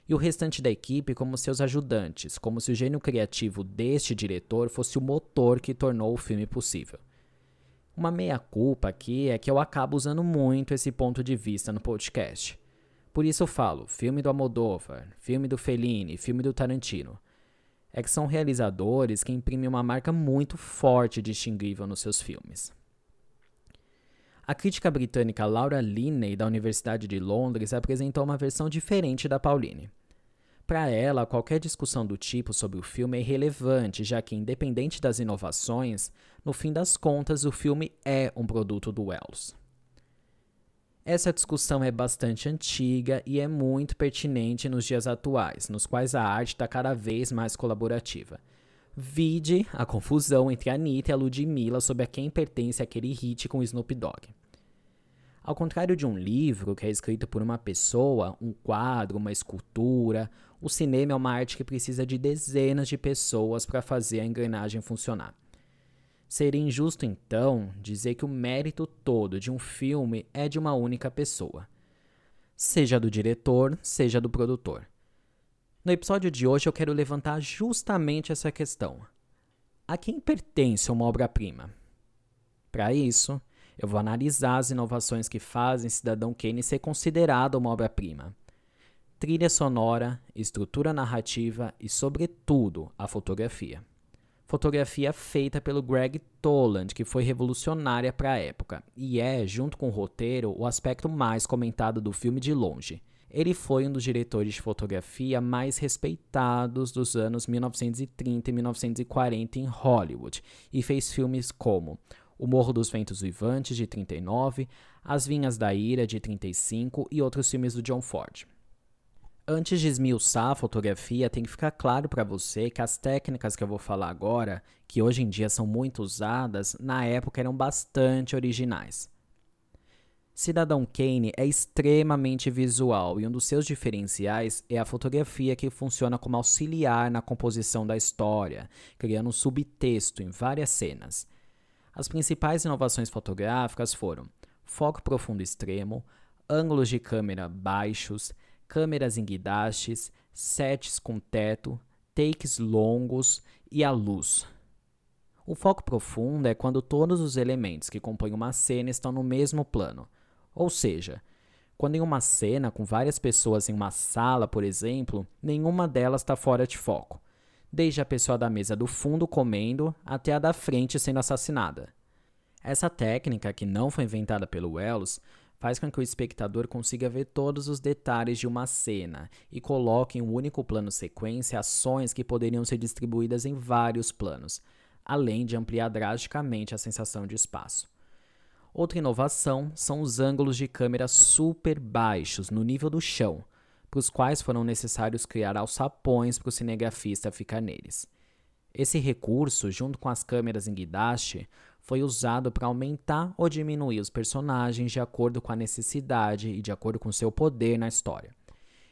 e 0.09 0.14
o 0.14 0.16
restante 0.16 0.62
da 0.62 0.71
equipe 0.71 1.14
como 1.14 1.37
seus 1.37 1.61
ajudantes, 1.61 2.38
como 2.38 2.59
se 2.59 2.73
o 2.73 2.75
gênio 2.75 3.01
criativo 3.01 3.62
deste 3.62 4.14
diretor 4.14 4.71
fosse 4.71 4.97
o 4.97 5.03
motor 5.03 5.61
que 5.61 5.75
tornou 5.75 6.14
o 6.14 6.16
filme 6.16 6.47
possível. 6.47 6.99
Uma 7.97 8.11
meia-culpa 8.11 8.89
aqui 8.89 9.31
é 9.31 9.39
que 9.39 9.51
eu 9.51 9.59
acabo 9.59 9.97
usando 9.97 10.23
muito 10.23 10.75
esse 10.75 10.93
ponto 10.93 11.25
de 11.25 11.35
vista 11.35 11.73
no 11.73 11.81
podcast. 11.81 12.59
Por 13.11 13.25
isso 13.25 13.43
eu 13.43 13.47
falo 13.47 13.87
filme 13.87 14.21
do 14.21 14.29
Almodóvar, 14.29 15.09
filme 15.19 15.49
do 15.49 15.57
Fellini, 15.57 16.19
filme 16.19 16.43
do 16.43 16.53
Tarantino. 16.53 17.19
É 17.91 18.03
que 18.03 18.11
são 18.11 18.27
realizadores 18.27 19.25
que 19.25 19.33
imprimem 19.33 19.67
uma 19.67 19.83
marca 19.83 20.13
muito 20.13 20.59
forte 20.59 21.21
e 21.21 21.23
distinguível 21.23 21.87
nos 21.87 22.01
seus 22.01 22.21
filmes. 22.21 22.71
A 24.47 24.55
crítica 24.55 24.91
britânica 24.91 25.47
Laura 25.47 25.81
Linney, 25.81 26.37
da 26.37 26.47
Universidade 26.47 27.09
de 27.09 27.19
Londres, 27.19 27.73
apresentou 27.73 28.25
uma 28.25 28.37
versão 28.37 28.69
diferente 28.69 29.27
da 29.27 29.41
Pauline. 29.41 29.91
Para 30.66 30.90
ela, 30.90 31.24
qualquer 31.24 31.61
discussão 31.61 32.05
do 32.05 32.16
tipo 32.16 32.52
sobre 32.52 32.79
o 32.79 32.83
filme 32.83 33.16
é 33.16 33.20
irrelevante, 33.20 34.02
já 34.02 34.20
que, 34.20 34.35
independente 34.35 35.00
das 35.00 35.20
inovações, 35.20 36.11
no 36.44 36.52
fim 36.52 36.72
das 36.72 36.96
contas, 36.96 37.44
o 37.44 37.52
filme 37.52 37.92
é 38.05 38.33
um 38.35 38.44
produto 38.44 38.90
do 38.90 39.05
Wells. 39.05 39.55
Essa 41.05 41.33
discussão 41.33 41.85
é 41.85 41.92
bastante 41.92 42.48
antiga 42.48 43.22
e 43.24 43.38
é 43.38 43.46
muito 43.46 43.96
pertinente 43.96 44.68
nos 44.68 44.85
dias 44.85 45.07
atuais, 45.07 45.68
nos 45.68 45.87
quais 45.87 46.16
a 46.16 46.22
arte 46.22 46.48
está 46.48 46.66
cada 46.66 46.94
vez 46.94 47.31
mais 47.31 47.55
colaborativa. 47.55 48.40
Vide 48.96 49.64
a 49.72 49.87
confusão 49.87 50.50
entre 50.50 50.68
Anitta 50.68 51.12
e 51.12 51.12
a 51.12 51.16
Ludmilla 51.16 51.81
sobre 51.81 52.02
a 52.02 52.09
quem 52.09 52.29
pertence 52.29 52.83
aquele 52.83 53.12
hit 53.12 53.48
com 53.48 53.62
Snoop 53.62 53.94
Dogg. 53.94 54.35
Ao 55.47 55.55
contrário 55.55 55.95
de 55.95 56.05
um 56.05 56.19
livro 56.19 56.75
que 56.75 56.85
é 56.85 56.91
escrito 56.91 57.25
por 57.25 57.41
uma 57.41 57.57
pessoa, 57.57 58.37
um 58.41 58.53
quadro, 58.53 59.17
uma 59.17 59.31
escultura, 59.31 60.29
o 60.61 60.69
cinema 60.69 61.13
é 61.13 61.15
uma 61.15 61.31
arte 61.31 61.57
que 61.57 61.63
precisa 61.63 62.05
de 62.05 62.19
dezenas 62.19 62.89
de 62.89 62.99
pessoas 62.99 63.65
para 63.65 63.81
fazer 63.81 64.19
a 64.19 64.25
engrenagem 64.25 64.81
funcionar. 64.81 65.37
Seria 66.29 66.61
injusto, 66.61 67.07
então, 67.07 67.73
dizer 67.81 68.17
que 68.17 68.25
o 68.25 68.29
mérito 68.29 68.89
todo 68.89 69.39
de 69.39 69.49
um 69.49 69.57
filme 69.57 70.27
é 70.35 70.49
de 70.49 70.59
uma 70.59 70.75
única 70.75 71.13
pessoa, 71.13 71.69
seja 72.57 72.99
do 72.99 73.09
diretor, 73.09 73.79
seja 73.81 74.21
do 74.21 74.29
produtor. 74.29 74.89
No 75.85 75.93
episódio 75.93 76.29
de 76.29 76.45
hoje 76.45 76.69
eu 76.69 76.73
quero 76.73 76.93
levantar 76.93 77.39
justamente 77.39 78.33
essa 78.33 78.51
questão. 78.51 78.99
A 79.87 79.97
quem 79.97 80.19
pertence 80.19 80.91
uma 80.91 81.05
obra-prima? 81.05 81.73
Para 82.73 82.93
isso, 82.93 83.41
eu 83.79 83.87
vou 83.87 84.01
analisar 84.01 84.57
as 84.57 84.71
inovações 84.71 85.29
que 85.29 85.39
fazem 85.39 85.91
Cidadão 85.91 86.33
Kane 86.33 86.62
ser 86.62 86.79
considerado 86.79 87.57
uma 87.57 87.71
obra-prima. 87.71 88.35
Trilha 89.19 89.49
sonora, 89.49 90.21
estrutura 90.35 90.93
narrativa 90.93 91.75
e, 91.81 91.89
sobretudo, 91.89 92.91
a 92.99 93.07
fotografia. 93.07 93.83
Fotografia 94.47 95.12
feita 95.12 95.61
pelo 95.61 95.83
Greg 95.83 96.21
Toland, 96.41 96.95
que 96.95 97.05
foi 97.05 97.25
revolucionária 97.25 98.12
para 98.12 98.33
a 98.33 98.39
época, 98.39 98.83
e 98.97 99.21
é, 99.21 99.47
junto 99.47 99.77
com 99.77 99.89
o 99.89 99.91
roteiro, 99.91 100.55
o 100.57 100.65
aspecto 100.65 101.09
mais 101.09 101.47
comentado 101.47 102.01
do 102.01 102.12
filme 102.12 102.39
de 102.39 102.55
longe. 102.55 103.03
Ele 103.29 103.53
foi 103.53 103.87
um 103.87 103.93
dos 103.93 104.05
diretores 104.05 104.55
de 104.55 104.62
fotografia 104.62 105.41
mais 105.41 105.79
respeitados 105.79 106.93
dos 106.93 107.17
anos 107.17 107.47
1930 107.47 108.51
e 108.51 108.53
1940 108.53 109.59
em 109.59 109.67
Hollywood 109.67 110.43
e 110.73 110.83
fez 110.83 111.12
filmes 111.12 111.51
como 111.51 111.99
O 112.38 112.46
Morro 112.46 112.72
dos 112.72 112.90
Ventos 112.90 113.20
Vivantes, 113.20 113.77
de 113.77 113.87
39, 113.87 114.68
As 115.03 115.27
Vinhas 115.27 115.57
da 115.57 115.72
Ira, 115.72 116.07
de 116.07 116.20
35 116.20 117.09
e 117.11 117.22
outros 117.22 117.51
filmes 117.51 117.75
do 117.75 117.83
John 117.83 118.01
Ford. 118.01 118.46
Antes 119.49 119.81
de 119.81 119.87
esmiuçar 119.87 120.51
a 120.51 120.55
fotografia, 120.57 121.31
tem 121.31 121.44
que 121.44 121.51
ficar 121.51 121.70
claro 121.70 122.09
para 122.09 122.25
você 122.25 122.68
que 122.68 122.83
as 122.83 122.99
técnicas 122.99 123.55
que 123.55 123.62
eu 123.62 123.68
vou 123.68 123.79
falar 123.79 124.11
agora, 124.11 124.61
que 124.88 125.01
hoje 125.01 125.22
em 125.22 125.29
dia 125.29 125.49
são 125.49 125.66
muito 125.66 126.03
usadas, 126.03 126.77
na 126.81 127.05
época 127.05 127.40
eram 127.40 127.57
bastante 127.57 128.35
originais. 128.35 129.09
Cidadão 130.35 130.85
Kane 130.85 131.33
é 131.35 131.46
extremamente 131.46 132.51
visual 132.51 133.18
e 133.18 133.27
um 133.27 133.31
dos 133.31 133.46
seus 133.46 133.64
diferenciais 133.64 134.62
é 134.68 134.79
a 134.79 134.85
fotografia 134.85 135.57
que 135.57 135.70
funciona 135.70 136.18
como 136.18 136.37
auxiliar 136.37 137.11
na 137.11 137.22
composição 137.22 137.87
da 137.87 137.96
história, 137.96 138.68
criando 138.99 139.29
um 139.29 139.33
subtexto 139.33 140.22
em 140.22 140.29
várias 140.29 140.68
cenas. 140.70 141.27
As 141.97 142.07
principais 142.07 142.65
inovações 142.65 143.11
fotográficas 143.11 143.93
foram 143.93 144.29
foco 144.65 145.03
profundo 145.03 145.43
extremo, 145.43 146.05
ângulos 146.49 146.89
de 146.89 147.01
câmera 147.01 147.49
baixos, 147.49 148.33
câmeras 148.69 149.19
em 149.19 149.25
guidastes, 149.25 150.13
sets 150.33 151.01
com 151.01 151.19
teto, 151.19 151.81
takes 152.15 152.61
longos 152.61 153.43
e 153.73 153.83
a 153.83 153.91
luz. 153.91 154.47
O 155.45 155.57
foco 155.57 155.83
profundo 155.83 156.47
é 156.47 156.55
quando 156.55 156.81
todos 156.81 157.21
os 157.21 157.37
elementos 157.37 157.91
que 157.91 157.99
compõem 157.99 158.33
uma 158.33 158.53
cena 158.53 158.91
estão 158.91 159.11
no 159.11 159.25
mesmo 159.25 159.65
plano 159.65 160.09
ou 160.57 160.71
seja, 160.71 161.23
quando 161.77 161.97
em 161.97 162.01
uma 162.01 162.23
cena 162.23 162.71
com 162.71 162.83
várias 162.83 163.19
pessoas 163.19 163.69
em 163.69 163.75
uma 163.75 163.91
sala, 163.91 164.49
por 164.49 164.65
exemplo, 164.65 165.27
nenhuma 165.43 165.87
delas 165.87 166.23
está 166.23 166.35
fora 166.35 166.67
de 166.67 166.79
foco, 166.79 167.21
desde 167.72 168.00
a 168.00 168.05
pessoa 168.05 168.38
da 168.38 168.50
mesa 168.50 168.74
do 168.74 168.87
fundo 168.87 169.26
comendo 169.26 169.94
até 170.05 170.33
a 170.33 170.38
da 170.38 170.52
frente 170.52 170.98
sendo 170.98 171.18
assassinada. 171.18 171.94
Essa 172.62 172.90
técnica, 172.90 173.52
que 173.52 173.64
não 173.64 173.90
foi 173.90 174.05
inventada 174.05 174.46
pelo 174.46 174.72
Wells, 174.72 175.20
faz 175.59 175.79
com 175.79 175.90
que 175.90 175.98
o 175.98 176.02
espectador 176.02 176.68
consiga 176.68 177.09
ver 177.09 177.26
todos 177.26 177.68
os 177.68 177.81
detalhes 177.81 178.38
de 178.38 178.46
uma 178.46 178.66
cena 178.66 179.31
e 179.50 179.61
coloque 179.61 180.18
em 180.18 180.22
um 180.22 180.33
único 180.33 180.62
plano 180.64 180.90
sequência 180.90 181.59
ações 181.59 182.12
que 182.12 182.24
poderiam 182.24 182.64
ser 182.64 182.76
distribuídas 182.76 183.44
em 183.44 183.55
vários 183.55 184.12
planos, 184.12 184.61
além 185.05 185.46
de 185.46 185.57
ampliar 185.57 185.88
drasticamente 185.88 186.74
a 186.74 186.79
sensação 186.79 187.26
de 187.26 187.35
espaço. 187.35 187.88
Outra 188.74 188.98
inovação 188.98 189.72
são 189.74 190.00
os 190.00 190.20
ângulos 190.20 190.57
de 190.57 190.68
câmera 190.68 191.09
super 191.09 191.81
baixos, 191.81 192.50
no 192.50 192.62
nível 192.62 192.90
do 192.90 193.00
chão, 193.00 193.42
os 193.94 194.11
quais 194.11 194.42
foram 194.42 194.64
necessários 194.64 195.25
criar 195.25 195.57
alçapões 195.57 196.38
para 196.38 196.49
o 196.49 196.53
cinegrafista 196.53 197.31
ficar 197.31 197.61
neles. 197.61 198.07
Esse 198.75 198.99
recurso, 198.99 199.70
junto 199.70 199.99
com 199.99 200.09
as 200.09 200.22
câmeras 200.22 200.68
em 200.68 200.75
guidaste, 200.75 201.49
foi 201.81 202.03
usado 202.03 202.51
para 202.51 202.66
aumentar 202.66 203.33
ou 203.38 203.49
diminuir 203.49 204.01
os 204.01 204.11
personagens 204.11 204.92
de 204.92 205.01
acordo 205.01 205.40
com 205.40 205.53
a 205.53 205.57
necessidade 205.57 206.51
e 206.51 206.61
de 206.61 206.72
acordo 206.72 206.99
com 206.99 207.11
seu 207.12 207.33
poder 207.33 207.79
na 207.79 207.88
história. 207.88 208.35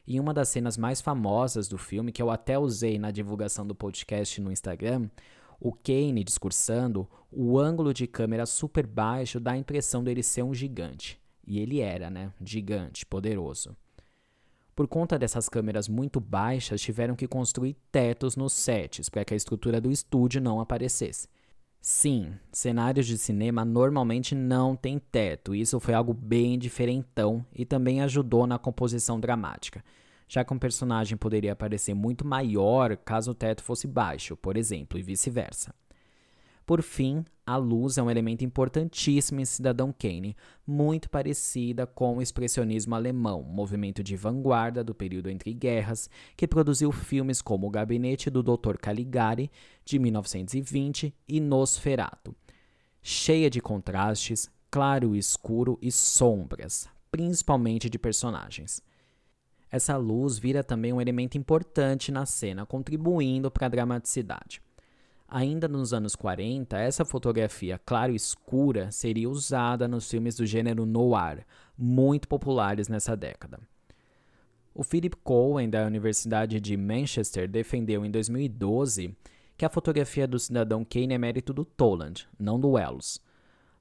Em 0.07 0.21
uma 0.21 0.33
das 0.33 0.49
cenas 0.49 0.77
mais 0.77 1.01
famosas 1.01 1.67
do 1.67 1.77
filme, 1.77 2.13
que 2.13 2.23
eu 2.23 2.31
até 2.31 2.59
usei 2.59 2.99
na 2.99 3.11
divulgação 3.11 3.67
do 3.67 3.75
podcast 3.75 4.41
no 4.41 4.53
Instagram, 4.53 5.11
o 5.59 5.73
Kane 5.73 6.23
discursando, 6.23 7.09
o 7.31 7.59
ângulo 7.59 7.93
de 7.93 8.07
câmera 8.07 8.47
super 8.47 8.87
baixo 8.87 9.41
dá 9.41 9.53
a 9.53 9.59
impressão 9.59 10.05
dele 10.05 10.23
ser 10.23 10.43
um 10.43 10.55
gigante. 10.55 11.19
E 11.47 11.59
ele 11.59 11.81
era, 11.81 12.11
né? 12.11 12.33
Gigante, 12.41 13.05
poderoso. 13.05 13.77
Por 14.75 14.89
conta 14.89 15.19
dessas 15.19 15.49
câmeras 15.49 15.89
muito 15.89 16.21
baixas, 16.21 16.81
tiveram 16.81 17.15
que 17.15 17.29
construir 17.29 17.77
tetos 17.93 18.37
nos 18.37 18.53
sets 18.53 19.09
para 19.09 19.25
que 19.25 19.35
a 19.35 19.37
estrutura 19.37 19.81
do 19.81 19.91
estúdio 19.91 20.41
não 20.41 20.61
aparecesse. 20.61 21.29
Sim, 21.81 22.33
cenários 22.51 23.07
de 23.07 23.19
cinema 23.19 23.65
normalmente 23.65 24.35
não 24.35 24.75
têm 24.75 24.99
teto, 24.99 25.55
e 25.55 25.61
isso 25.61 25.79
foi 25.79 25.95
algo 25.95 26.15
bem 26.15 26.59
diferentão 26.59 27.45
e 27.55 27.65
também 27.65 28.01
ajudou 28.01 28.47
na 28.47 28.59
composição 28.59 29.21
dramática 29.21 29.85
já 30.29 30.45
que 30.45 30.53
um 30.53 30.59
personagem 30.59 31.17
poderia 31.17 31.55
parecer 31.55 31.95
muito 31.95 32.27
maior 32.27 32.97
caso 32.97 33.33
o 33.33 33.35
teto 33.35 33.63
fosse 33.63 33.87
baixo, 33.87 34.37
por 34.37 34.57
exemplo, 34.57 34.99
e 34.99 35.03
vice-versa. 35.03 35.75
Por 36.67 36.83
fim, 36.83 37.25
a 37.47 37.57
luz 37.57 37.99
é 37.99 38.03
um 38.03 38.11
elemento 38.11 38.43
importantíssimo 38.45 39.39
em 39.39 39.45
Cidadão 39.45 39.93
Kane, 39.93 40.35
muito 40.67 41.11
parecida 41.11 41.87
com 41.87 42.17
o 42.17 42.23
expressionismo 42.23 42.95
alemão, 42.95 43.43
movimento 43.43 44.03
de 44.03 44.17
vanguarda 44.17 44.83
do 44.83 44.95
período 44.95 45.29
entre 45.29 45.53
guerras, 45.53 46.09
que 46.37 46.49
produziu 46.49 46.91
filmes 46.91 47.43
como 47.43 47.67
O 47.67 47.71
Gabinete 47.71 48.31
do 48.31 48.43
Dr. 48.43 48.79
Caligari, 48.81 49.51
de 49.85 49.99
1920, 49.99 51.15
e 51.29 51.41
Nosferatu. 51.41 52.35
cheia 53.03 53.51
de 53.51 53.61
contrastes, 53.61 54.51
claro 54.71 55.15
e 55.15 55.19
escuro 55.19 55.79
e 55.83 55.93
sombras, 55.93 56.89
principalmente 57.11 57.91
de 57.91 57.99
personagens. 57.99 58.83
Essa 59.71 59.99
luz 59.99 60.39
vira 60.39 60.65
também 60.65 60.93
um 60.93 61.01
elemento 61.01 61.37
importante 61.37 62.11
na 62.11 62.25
cena, 62.25 62.65
contribuindo 62.65 63.51
para 63.51 63.67
a 63.67 63.69
dramaticidade. 63.69 64.63
Ainda 65.37 65.67
nos 65.67 65.93
anos 65.93 66.15
40, 66.15 66.79
essa 66.79 67.05
fotografia 67.05 67.77
claro 67.85 68.13
e 68.13 68.15
escura 68.15 68.93
seria 68.93 69.29
usada 69.29 69.89
nos 69.89 70.09
filmes 70.09 70.37
do 70.37 70.47
gênero 70.47 70.87
noir, 70.87 71.45
muito 71.77 72.29
populares 72.29 72.87
nessa 72.87 73.17
década. 73.17 73.59
O 74.73 74.85
Philip 74.85 75.17
Cohen, 75.25 75.69
da 75.69 75.85
Universidade 75.87 76.61
de 76.61 76.77
Manchester, 76.77 77.51
defendeu 77.51 78.07
em 78.07 78.13
2012 78.13 79.13
que 79.57 79.65
a 79.65 79.69
fotografia 79.69 80.29
do 80.29 80.39
cidadão 80.39 80.85
Kane 80.85 81.15
é 81.15 81.19
mérito 81.19 81.53
do 81.53 81.65
Toland, 81.65 82.29
não 82.39 82.61
do 82.61 82.71
Wells. 82.71 83.21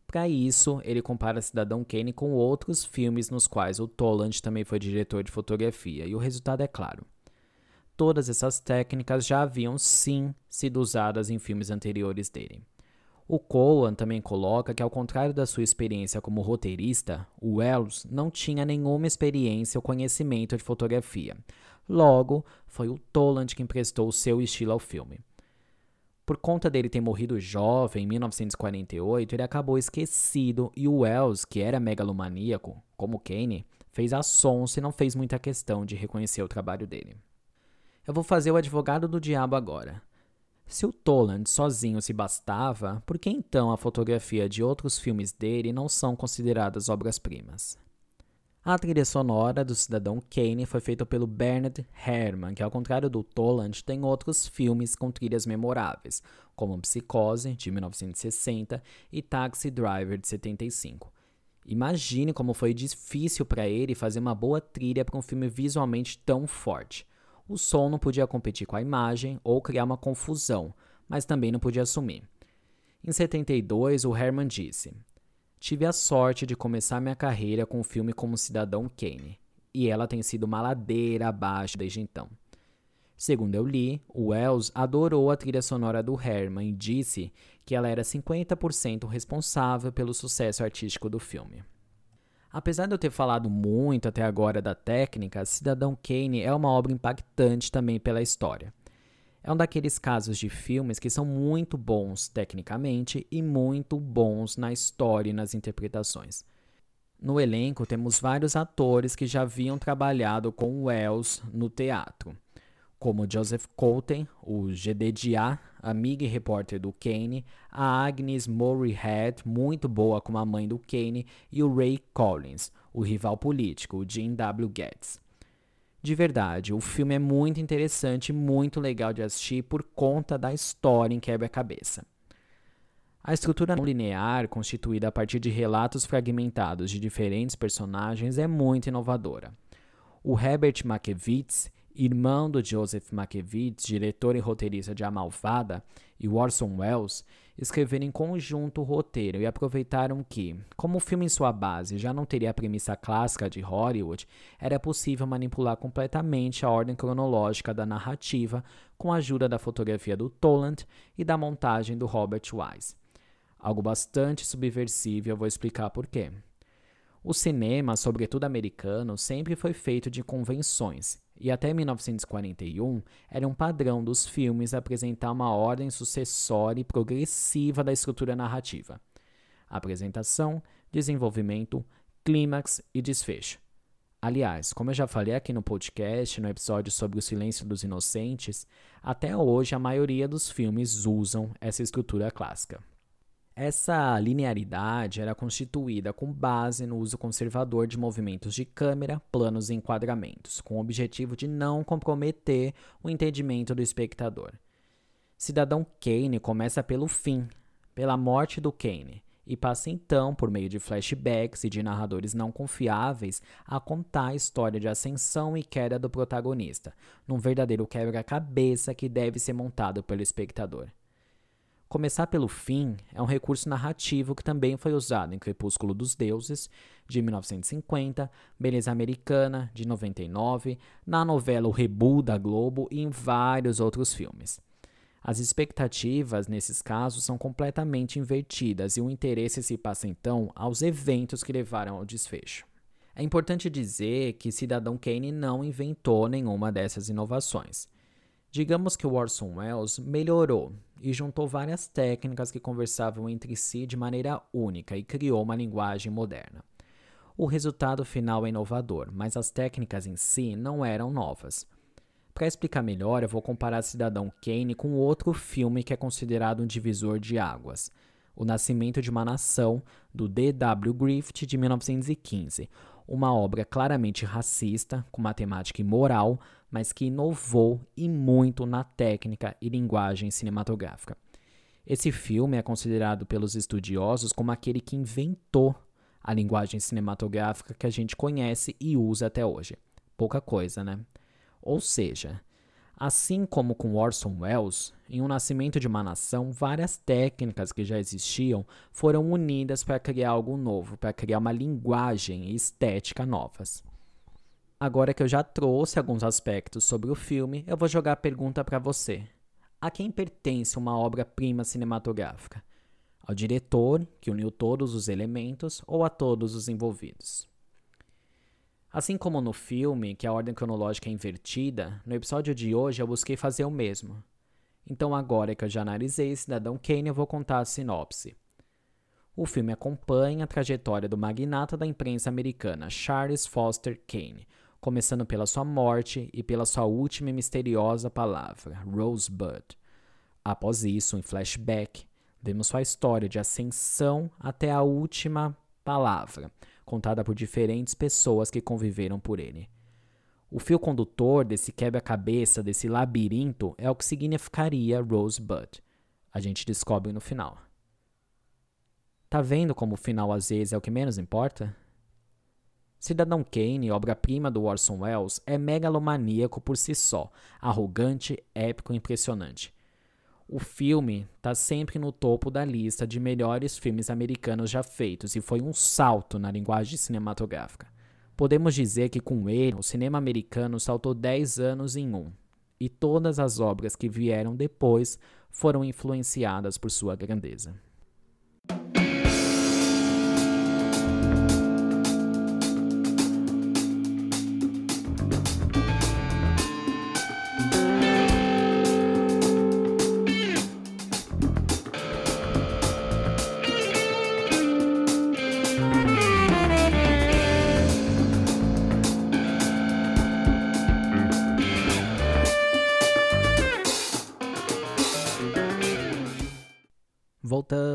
Para 0.07 0.27
isso, 0.27 0.81
ele 0.83 1.03
compara 1.03 1.39
Cidadão 1.39 1.83
Kane 1.83 2.13
com 2.13 2.31
outros 2.31 2.83
filmes 2.83 3.29
nos 3.29 3.45
quais 3.45 3.79
o 3.79 3.87
Toland 3.87 4.41
também 4.41 4.63
foi 4.63 4.79
diretor 4.79 5.23
de 5.23 5.31
fotografia, 5.31 6.07
e 6.07 6.15
o 6.15 6.19
resultado 6.19 6.61
é 6.61 6.67
claro. 6.67 7.05
Todas 7.95 8.27
essas 8.27 8.59
técnicas 8.59 9.25
já 9.25 9.41
haviam 9.43 9.77
sim 9.77 10.33
sido 10.49 10.79
usadas 10.79 11.29
em 11.29 11.37
filmes 11.37 11.69
anteriores 11.69 12.29
dele. 12.29 12.65
O 13.27 13.39
Cohen 13.39 13.93
também 13.93 14.21
coloca 14.21 14.73
que, 14.73 14.83
ao 14.83 14.89
contrário 14.89 15.33
da 15.33 15.45
sua 15.45 15.63
experiência 15.63 16.19
como 16.19 16.41
roteirista, 16.41 17.25
o 17.41 17.55
Wells 17.55 18.05
não 18.09 18.29
tinha 18.29 18.65
nenhuma 18.65 19.07
experiência 19.07 19.77
ou 19.77 19.81
conhecimento 19.81 20.57
de 20.57 20.63
fotografia. 20.63 21.37
Logo, 21.87 22.45
foi 22.67 22.89
o 22.89 22.97
Toland 23.11 23.55
que 23.55 23.63
emprestou 23.63 24.07
o 24.07 24.13
seu 24.13 24.41
estilo 24.41 24.71
ao 24.71 24.79
filme. 24.79 25.19
Por 26.25 26.37
conta 26.37 26.69
dele 26.69 26.89
ter 26.89 27.01
morrido 27.01 27.39
jovem 27.39 28.05
em 28.05 28.07
1948, 28.07 29.35
ele 29.35 29.43
acabou 29.43 29.77
esquecido 29.77 30.71
e 30.75 30.87
o 30.87 30.99
Wells, 30.99 31.45
que 31.45 31.61
era 31.61 31.79
megalomaníaco, 31.79 32.81
como 32.95 33.19
Kane, 33.19 33.65
fez 33.91 34.13
a 34.13 34.23
sonsa 34.23 34.79
e 34.79 34.83
não 34.83 34.91
fez 34.91 35.15
muita 35.15 35.37
questão 35.37 35.85
de 35.85 35.95
reconhecer 35.95 36.41
o 36.41 36.47
trabalho 36.47 36.87
dele. 36.87 37.17
Eu 38.05 38.13
vou 38.13 38.23
fazer 38.23 38.51
o 38.51 38.57
advogado 38.57 39.07
do 39.07 39.17
diabo 39.17 39.55
agora. 39.55 40.01
Se 40.67 40.85
o 40.85 40.91
Toland 40.91 41.49
sozinho 41.49 42.01
se 42.01 42.11
bastava, 42.11 43.01
por 43.05 43.17
que 43.17 43.29
então 43.29 43.71
a 43.71 43.77
fotografia 43.77 44.49
de 44.49 44.61
outros 44.61 44.99
filmes 44.99 45.31
dele 45.31 45.71
não 45.71 45.87
são 45.87 46.13
consideradas 46.13 46.89
obras-primas? 46.89 47.77
A 48.65 48.77
trilha 48.77 49.05
sonora 49.05 49.63
do 49.63 49.73
Cidadão 49.73 50.21
Kane 50.29 50.65
foi 50.65 50.81
feita 50.81 51.05
pelo 51.05 51.25
Bernard 51.25 51.85
Herrmann, 52.05 52.53
que 52.53 52.63
ao 52.63 52.71
contrário 52.71 53.09
do 53.09 53.23
Toland 53.23 53.81
tem 53.85 54.03
outros 54.03 54.47
filmes 54.47 54.97
com 54.97 55.09
trilhas 55.09 55.45
memoráveis, 55.45 56.21
como 56.57 56.79
Psicose, 56.81 57.55
de 57.55 57.71
1960, 57.71 58.83
e 59.13 59.21
Taxi 59.21 59.71
Driver, 59.71 60.17
de 60.17 60.27
75. 60.27 61.09
Imagine 61.65 62.33
como 62.33 62.53
foi 62.53 62.73
difícil 62.73 63.45
para 63.45 63.65
ele 63.65 63.95
fazer 63.95 64.19
uma 64.19 64.35
boa 64.35 64.59
trilha 64.59 65.05
para 65.05 65.17
um 65.17 65.21
filme 65.21 65.47
visualmente 65.47 66.17
tão 66.19 66.45
forte. 66.45 67.07
O 67.47 67.57
som 67.57 67.89
não 67.89 67.99
podia 67.99 68.25
competir 68.25 68.65
com 68.65 68.75
a 68.75 68.81
imagem 68.81 69.39
ou 69.43 69.61
criar 69.61 69.83
uma 69.83 69.97
confusão, 69.97 70.73
mas 71.07 71.25
também 71.25 71.51
não 71.51 71.59
podia 71.59 71.83
assumir. 71.83 72.23
Em 73.03 73.11
72, 73.11 74.05
o 74.05 74.15
Herman 74.15 74.47
disse: 74.47 74.93
Tive 75.59 75.85
a 75.85 75.91
sorte 75.91 76.45
de 76.45 76.55
começar 76.55 77.01
minha 77.01 77.15
carreira 77.15 77.65
com 77.65 77.79
o 77.79 77.83
filme 77.83 78.13
como 78.13 78.37
Cidadão 78.37 78.89
Kane, 78.89 79.39
e 79.73 79.89
ela 79.89 80.07
tem 80.07 80.23
sido 80.23 80.45
uma 80.45 80.61
ladeira 80.61 81.27
abaixo 81.27 81.77
desde 81.77 81.99
então. 81.99 82.29
Segundo 83.15 83.55
eu 83.55 83.65
li, 83.65 84.01
Wells 84.13 84.71
adorou 84.73 85.29
a 85.29 85.37
trilha 85.37 85.61
sonora 85.61 86.01
do 86.01 86.19
Herman 86.19 86.69
e 86.69 86.73
disse 86.73 87.31
que 87.65 87.75
ela 87.75 87.87
era 87.87 88.01
50% 88.01 89.07
responsável 89.07 89.91
pelo 89.91 90.13
sucesso 90.13 90.63
artístico 90.63 91.09
do 91.09 91.19
filme. 91.19 91.63
Apesar 92.53 92.85
de 92.85 92.93
eu 92.93 92.99
ter 92.99 93.09
falado 93.09 93.49
muito 93.49 94.07
até 94.07 94.21
agora 94.21 94.61
da 94.61 94.75
técnica, 94.75 95.43
Cidadão 95.43 95.97
Kane 96.03 96.43
é 96.43 96.53
uma 96.53 96.69
obra 96.69 96.91
impactante 96.91 97.71
também 97.71 97.99
pela 97.99 98.21
história. 98.21 98.71
É 99.43 99.51
um 99.51 99.57
daqueles 99.57 99.97
casos 99.97 100.37
de 100.37 100.49
filmes 100.49 100.99
que 100.99 101.09
são 101.09 101.25
muito 101.25 101.75
bons 101.79 102.27
tecnicamente 102.27 103.25
e 103.31 103.41
muito 103.41 103.99
bons 103.99 104.55
na 104.55 104.71
história 104.71 105.31
e 105.31 105.33
nas 105.33 105.55
interpretações. 105.55 106.45
No 107.19 107.39
elenco 107.39 107.87
temos 107.87 108.19
vários 108.19 108.55
atores 108.55 109.15
que 109.15 109.25
já 109.25 109.41
haviam 109.41 109.79
trabalhado 109.79 110.51
com 110.51 110.83
Wells 110.83 111.41
no 111.51 111.71
teatro, 111.71 112.37
como 113.03 113.29
Joseph 113.29 113.65
Coulter, 113.75 114.25
o 114.41 114.67
GDDA, 114.67 115.59
amiga 115.81 116.23
e 116.23 116.27
repórter 116.27 116.79
do 116.79 116.93
Kane, 116.93 117.43
a 117.69 118.05
Agnes 118.05 118.47
Head, 118.47 119.45
muito 119.45 119.89
boa 119.89 120.21
como 120.21 120.37
a 120.37 120.45
mãe 120.45 120.65
do 120.65 120.79
Kane, 120.79 121.27
e 121.51 121.61
o 121.61 121.75
Ray 121.75 121.99
Collins, 122.13 122.71
o 122.93 123.01
rival 123.01 123.35
político, 123.35 123.97
o 123.97 124.09
Jim 124.09 124.33
W. 124.35 124.71
Getz. 124.73 125.19
De 126.01 126.15
verdade, 126.15 126.73
o 126.73 126.79
filme 126.79 127.15
é 127.15 127.19
muito 127.19 127.59
interessante 127.59 128.29
e 128.29 128.33
muito 128.33 128.79
legal 128.79 129.11
de 129.11 129.21
assistir 129.21 129.63
por 129.63 129.83
conta 129.83 130.37
da 130.37 130.53
história 130.53 131.13
em 131.13 131.19
quebra-cabeça. 131.19 132.05
A 133.21 133.33
estrutura 133.33 133.75
não 133.75 133.83
linear, 133.83 134.47
constituída 134.47 135.09
a 135.09 135.11
partir 135.11 135.41
de 135.41 135.49
relatos 135.49 136.05
fragmentados 136.05 136.89
de 136.89 137.01
diferentes 137.01 137.57
personagens, 137.57 138.37
é 138.37 138.47
muito 138.47 138.87
inovadora. 138.87 139.53
O 140.23 140.39
Herbert 140.39 140.85
Mankiewicz 140.85 141.69
irmão 141.95 142.49
do 142.49 142.63
Joseph 142.63 143.11
Mankiewicz, 143.11 143.85
diretor 143.85 144.35
e 144.35 144.39
roteirista 144.39 144.95
de 144.95 145.03
A 145.03 145.11
Malvada, 145.11 145.83
e 146.19 146.27
Orson 146.27 146.77
Welles, 146.77 147.23
escreveram 147.57 148.05
em 148.05 148.11
conjunto 148.11 148.81
o 148.81 148.83
roteiro 148.83 149.39
e 149.39 149.45
aproveitaram 149.45 150.25
que, 150.27 150.55
como 150.75 150.97
o 150.97 151.01
filme 151.01 151.25
em 151.25 151.29
sua 151.29 151.51
base 151.51 151.97
já 151.97 152.13
não 152.13 152.25
teria 152.25 152.49
a 152.49 152.53
premissa 152.53 152.95
clássica 152.95 153.49
de 153.49 153.61
Hollywood, 153.61 154.27
era 154.59 154.79
possível 154.79 155.27
manipular 155.27 155.77
completamente 155.77 156.65
a 156.65 156.69
ordem 156.69 156.95
cronológica 156.95 157.73
da 157.73 157.85
narrativa 157.85 158.63
com 158.97 159.11
a 159.11 159.17
ajuda 159.17 159.47
da 159.47 159.59
fotografia 159.59 160.17
do 160.17 160.29
Toland 160.29 160.87
e 161.17 161.23
da 161.23 161.37
montagem 161.37 161.97
do 161.97 162.05
Robert 162.05 162.43
Wise. 162.53 162.95
Algo 163.59 163.81
bastante 163.81 164.45
subversivo, 164.45 165.29
eu 165.29 165.37
vou 165.37 165.47
explicar 165.47 165.89
por 165.89 166.07
quê. 166.07 166.31
O 167.23 167.33
cinema, 167.33 167.95
sobretudo 167.95 168.43
americano, 168.43 169.17
sempre 169.17 169.55
foi 169.55 169.71
feito 169.71 170.09
de 170.09 170.21
convenções, 170.21 171.17
e 171.43 171.51
até 171.51 171.73
1941 171.73 173.03
era 173.29 173.45
um 173.45 173.53
padrão 173.53 174.01
dos 174.01 174.25
filmes 174.25 174.73
apresentar 174.73 175.29
uma 175.29 175.53
ordem 175.53 175.89
sucessória 175.89 176.79
e 176.79 176.85
progressiva 176.85 177.83
da 177.83 177.91
estrutura 177.91 178.33
narrativa: 178.33 178.99
apresentação, 179.69 180.63
desenvolvimento, 180.89 181.83
clímax 182.23 182.81
e 182.93 183.01
desfecho. 183.01 183.59
Aliás, 184.21 184.71
como 184.71 184.91
eu 184.91 184.93
já 184.93 185.05
falei 185.05 185.35
aqui 185.35 185.51
no 185.51 185.61
podcast, 185.61 186.39
no 186.39 186.47
episódio 186.47 186.89
sobre 186.93 187.19
o 187.19 187.21
silêncio 187.21 187.65
dos 187.65 187.83
inocentes, 187.83 188.65
até 189.01 189.35
hoje 189.35 189.75
a 189.75 189.79
maioria 189.79 190.29
dos 190.29 190.49
filmes 190.49 191.05
usam 191.05 191.51
essa 191.59 191.83
estrutura 191.83 192.31
clássica. 192.31 192.81
Essa 193.55 194.19
linearidade 194.19 195.21
era 195.21 195.35
constituída 195.35 196.11
com 196.11 196.33
base 196.33 196.87
no 196.87 196.97
uso 196.97 197.19
conservador 197.19 197.85
de 197.85 197.99
movimentos 197.99 198.55
de 198.55 198.65
câmera, 198.65 199.21
planos 199.31 199.69
e 199.69 199.75
enquadramentos, 199.75 200.59
com 200.59 200.77
o 200.77 200.79
objetivo 200.79 201.35
de 201.35 201.47
não 201.47 201.83
comprometer 201.83 202.73
o 203.03 203.11
entendimento 203.11 203.75
do 203.75 203.81
espectador. 203.81 204.53
Cidadão 205.37 205.85
Kane 205.99 206.39
começa 206.39 206.81
pelo 206.81 207.07
fim, 207.07 207.47
pela 207.93 208.17
morte 208.17 208.59
do 208.59 208.71
Kane, 208.71 209.21
e 209.45 209.55
passa 209.55 209.91
então, 209.91 210.33
por 210.33 210.49
meio 210.49 210.67
de 210.67 210.79
flashbacks 210.79 211.63
e 211.63 211.69
de 211.69 211.83
narradores 211.83 212.33
não 212.33 212.51
confiáveis, 212.51 213.39
a 213.67 213.79
contar 213.79 214.27
a 214.27 214.35
história 214.35 214.79
de 214.79 214.87
ascensão 214.87 215.55
e 215.55 215.61
queda 215.61 215.99
do 215.99 216.09
protagonista, 216.09 216.91
num 217.27 217.37
verdadeiro 217.37 217.85
quebra-cabeça 217.85 218.95
que 218.95 219.07
deve 219.07 219.37
ser 219.37 219.53
montado 219.53 220.01
pelo 220.01 220.23
espectador. 220.23 220.87
Começar 221.93 222.25
pelo 222.25 222.47
fim 222.47 222.97
é 223.13 223.21
um 223.21 223.25
recurso 223.25 223.69
narrativo 223.69 224.33
que 224.33 224.43
também 224.43 224.75
foi 224.77 224.93
usado 224.93 225.35
em 225.35 225.37
Crepúsculo 225.37 225.93
dos 225.93 226.15
Deuses, 226.15 226.67
de 227.07 227.21
1950, 227.21 228.31
Beleza 228.59 228.91
Americana, 228.91 229.69
de 229.75 229.87
99, 229.87 230.79
na 231.05 231.23
novela 231.23 231.67
O 231.67 231.71
Rebu 231.71 232.23
da 232.23 232.35
Globo 232.35 232.87
e 232.89 232.99
em 232.99 233.11
vários 233.11 233.79
outros 233.79 234.11
filmes. 234.11 234.59
As 235.21 235.37
expectativas, 235.37 236.47
nesses 236.47 236.81
casos, 236.81 237.25
são 237.25 237.37
completamente 237.37 238.17
invertidas 238.17 238.97
e 238.97 239.01
o 239.01 239.07
interesse 239.07 239.61
se 239.61 239.77
passa 239.77 240.07
então 240.07 240.51
aos 240.55 240.81
eventos 240.81 241.43
que 241.43 241.53
levaram 241.53 241.97
ao 241.97 242.05
desfecho. 242.05 242.65
É 243.15 243.21
importante 243.21 243.69
dizer 243.69 244.33
que 244.33 244.51
Cidadão 244.51 244.97
Kane 244.97 245.31
não 245.31 245.63
inventou 245.63 246.27
nenhuma 246.27 246.71
dessas 246.71 247.07
inovações. 247.07 247.87
Digamos 248.53 248.95
que 248.95 249.07
o 249.07 249.15
Orson 249.15 249.55
Welles 249.55 249.97
melhorou 249.97 250.73
e 251.01 251.11
juntou 251.11 251.47
várias 251.47 251.87
técnicas 251.87 252.51
que 252.51 252.59
conversavam 252.59 253.27
entre 253.27 253.55
si 253.55 253.87
de 253.87 253.97
maneira 253.97 254.39
única 254.53 254.95
e 254.95 255.03
criou 255.03 255.41
uma 255.41 255.55
linguagem 255.55 256.11
moderna. 256.11 256.63
O 257.35 257.47
resultado 257.47 258.05
final 258.05 258.45
é 258.45 258.49
inovador, 258.49 259.09
mas 259.11 259.35
as 259.35 259.49
técnicas 259.49 260.05
em 260.05 260.15
si 260.15 260.55
não 260.55 260.85
eram 260.85 261.09
novas. 261.09 261.65
Para 262.31 262.45
explicar 262.45 262.83
melhor, 262.83 263.23
eu 263.23 263.27
vou 263.27 263.41
comparar 263.41 263.81
Cidadão 263.81 264.31
Kane 264.39 264.75
com 264.75 264.91
outro 264.91 265.33
filme 265.33 265.81
que 265.81 265.91
é 265.91 265.97
considerado 265.97 266.61
um 266.61 266.67
divisor 266.67 267.17
de 267.17 267.39
águas, 267.39 267.91
O 268.35 268.45
Nascimento 268.45 269.01
de 269.01 269.09
uma 269.09 269.25
Nação, 269.25 269.81
do 270.13 270.27
D.W. 270.27 270.93
Griffith, 270.93 271.47
de 271.47 271.57
1915. 271.57 272.69
Uma 273.07 273.33
obra 273.33 273.65
claramente 273.65 274.25
racista, 274.25 275.03
com 275.11 275.23
matemática 275.23 275.81
e 275.81 275.83
moral, 275.83 276.39
mas 276.73 276.91
que 276.91 277.05
inovou 277.05 277.79
e 277.95 278.09
muito 278.09 278.65
na 278.65 278.83
técnica 278.83 279.55
e 279.61 279.69
linguagem 279.69 280.31
cinematográfica. 280.31 281.15
Esse 281.85 282.11
filme 282.11 282.57
é 282.57 282.63
considerado 282.63 283.27
pelos 283.27 283.53
estudiosos 283.53 284.33
como 284.33 284.51
aquele 284.51 284.81
que 284.81 284.95
inventou 284.95 285.75
a 286.23 286.33
linguagem 286.33 286.79
cinematográfica 286.79 287.75
que 287.75 287.85
a 287.85 287.91
gente 287.91 288.15
conhece 288.15 288.75
e 288.79 288.97
usa 288.97 289.27
até 289.27 289.45
hoje. 289.45 289.77
Pouca 290.17 290.41
coisa, 290.41 290.83
né? 290.83 290.99
Ou 291.61 291.79
seja, 291.79 292.41
assim 292.97 293.45
como 293.45 293.75
com 293.75 293.93
Orson 293.93 294.35
Welles, 294.39 294.93
em 295.07 295.21
O 295.21 295.27
Nascimento 295.27 295.79
de 295.79 295.87
uma 295.87 296.01
Nação, 296.01 296.51
várias 296.51 296.97
técnicas 296.97 297.71
que 297.71 297.85
já 297.85 297.99
existiam 297.99 298.65
foram 298.91 299.31
unidas 299.31 299.83
para 299.83 299.99
criar 299.99 300.31
algo 300.31 300.57
novo, 300.57 300.97
para 300.97 301.13
criar 301.13 301.37
uma 301.37 301.51
linguagem 301.51 302.45
e 302.45 302.55
estética 302.55 303.27
novas. 303.27 303.83
Agora 304.83 305.13
que 305.13 305.23
eu 305.23 305.29
já 305.29 305.41
trouxe 305.41 305.97
alguns 305.97 306.25
aspectos 306.25 306.83
sobre 306.83 307.09
o 307.09 307.15
filme, 307.15 307.63
eu 307.65 307.77
vou 307.77 307.87
jogar 307.87 308.11
a 308.11 308.17
pergunta 308.17 308.65
para 308.65 308.77
você. 308.79 309.25
A 309.79 309.89
quem 309.89 310.11
pertence 310.11 310.77
uma 310.77 310.99
obra-prima 310.99 311.63
cinematográfica? 311.63 312.61
Ao 313.25 313.33
diretor, 313.33 314.05
que 314.19 314.29
uniu 314.29 314.51
todos 314.51 314.93
os 314.93 315.07
elementos, 315.07 315.81
ou 315.87 316.03
a 316.03 316.09
todos 316.09 316.53
os 316.53 316.67
envolvidos? 316.67 317.47
Assim 318.91 319.17
como 319.17 319.39
no 319.39 319.53
filme, 319.53 320.15
que 320.15 320.27
a 320.27 320.33
ordem 320.33 320.53
cronológica 320.53 321.07
é 321.07 321.13
invertida, 321.13 322.01
no 322.05 322.13
episódio 322.13 322.53
de 322.53 322.75
hoje 322.75 323.01
eu 323.01 323.07
busquei 323.07 323.37
fazer 323.37 323.63
o 323.63 323.71
mesmo. 323.71 324.21
Então, 324.85 325.15
agora 325.15 325.55
que 325.55 325.63
eu 325.63 325.69
já 325.69 325.81
analisei 325.81 326.35
Cidadão 326.35 326.77
Kane, 326.77 327.07
eu 327.07 327.13
vou 327.13 327.25
contar 327.25 327.59
a 327.59 327.65
sinopse. 327.65 328.35
O 329.33 329.45
filme 329.45 329.71
acompanha 329.71 330.43
a 330.43 330.47
trajetória 330.47 331.07
do 331.07 331.17
magnata 331.17 331.77
da 331.77 331.85
imprensa 331.85 332.27
americana 332.27 332.89
Charles 332.89 333.47
Foster 333.47 333.99
Kane, 334.05 334.45
começando 334.83 335.25
pela 335.25 335.45
sua 335.45 335.63
morte 335.63 336.29
e 336.33 336.43
pela 336.43 336.65
sua 336.65 336.83
última 336.83 337.29
e 337.29 337.33
misteriosa 337.33 338.09
palavra, 338.09 338.83
Rosebud. 338.85 339.63
Após 340.43 340.83
isso, 340.83 341.17
em 341.17 341.21
flashback, 341.21 342.05
vemos 342.41 342.67
sua 342.67 342.81
história 342.81 343.29
de 343.29 343.39
ascensão 343.39 344.29
até 344.37 344.71
a 344.71 344.81
última 344.81 345.57
palavra, 345.85 346.51
contada 346.83 347.23
por 347.23 347.33
diferentes 347.33 347.93
pessoas 347.93 348.51
que 348.51 348.59
conviveram 348.59 349.21
por 349.21 349.39
ele. 349.39 349.69
O 350.51 350.59
fio 350.59 350.77
condutor 350.77 351.45
desse 351.45 351.71
quebra-cabeça, 351.71 352.61
desse 352.61 352.89
labirinto, 352.89 353.73
é 353.77 353.89
o 353.89 353.95
que 353.95 354.03
significaria 354.03 355.01
Rosebud. 355.01 355.81
A 356.33 356.41
gente 356.41 356.65
descobre 356.65 357.13
no 357.13 357.21
final. 357.21 357.57
Tá 359.29 359.41
vendo 359.41 359.73
como 359.73 359.93
o 359.93 359.97
final 359.97 360.29
às 360.33 360.49
vezes 360.49 360.73
é 360.73 360.77
o 360.77 360.81
que 360.81 360.91
menos 360.91 361.17
importa? 361.17 361.73
Cidadão 363.03 363.43
Kane, 363.43 363.91
obra-prima 363.91 364.49
do 364.49 364.63
Orson 364.63 364.99
Welles, 364.99 365.41
é 365.45 365.57
megalomaníaco 365.57 366.61
por 366.61 366.77
si 366.77 366.95
só, 366.95 367.29
arrogante, 367.59 368.41
épico 368.55 368.93
e 368.93 368.95
impressionante. 368.95 369.73
O 370.47 370.57
filme 370.57 371.27
está 371.35 371.53
sempre 371.53 371.99
no 371.99 372.13
topo 372.13 372.49
da 372.49 372.63
lista 372.63 373.05
de 373.05 373.19
melhores 373.19 373.77
filmes 373.77 374.09
americanos 374.09 374.69
já 374.69 374.81
feitos 374.81 375.35
e 375.35 375.41
foi 375.41 375.59
um 375.59 375.73
salto 375.73 376.39
na 376.39 376.49
linguagem 376.49 376.97
cinematográfica. 376.97 377.87
Podemos 378.37 378.73
dizer 378.73 379.09
que 379.09 379.19
com 379.19 379.49
ele, 379.49 379.75
o 379.75 379.83
cinema 379.83 380.17
americano 380.17 380.79
saltou 380.79 381.13
10 381.13 381.59
anos 381.59 381.97
em 381.97 382.15
um, 382.15 382.31
e 382.79 382.87
todas 382.87 383.37
as 383.37 383.59
obras 383.59 383.97
que 383.97 384.07
vieram 384.07 384.55
depois 384.55 385.19
foram 385.51 385.83
influenciadas 385.83 386.77
por 386.77 386.89
sua 386.89 387.17
grandeza. 387.17 387.75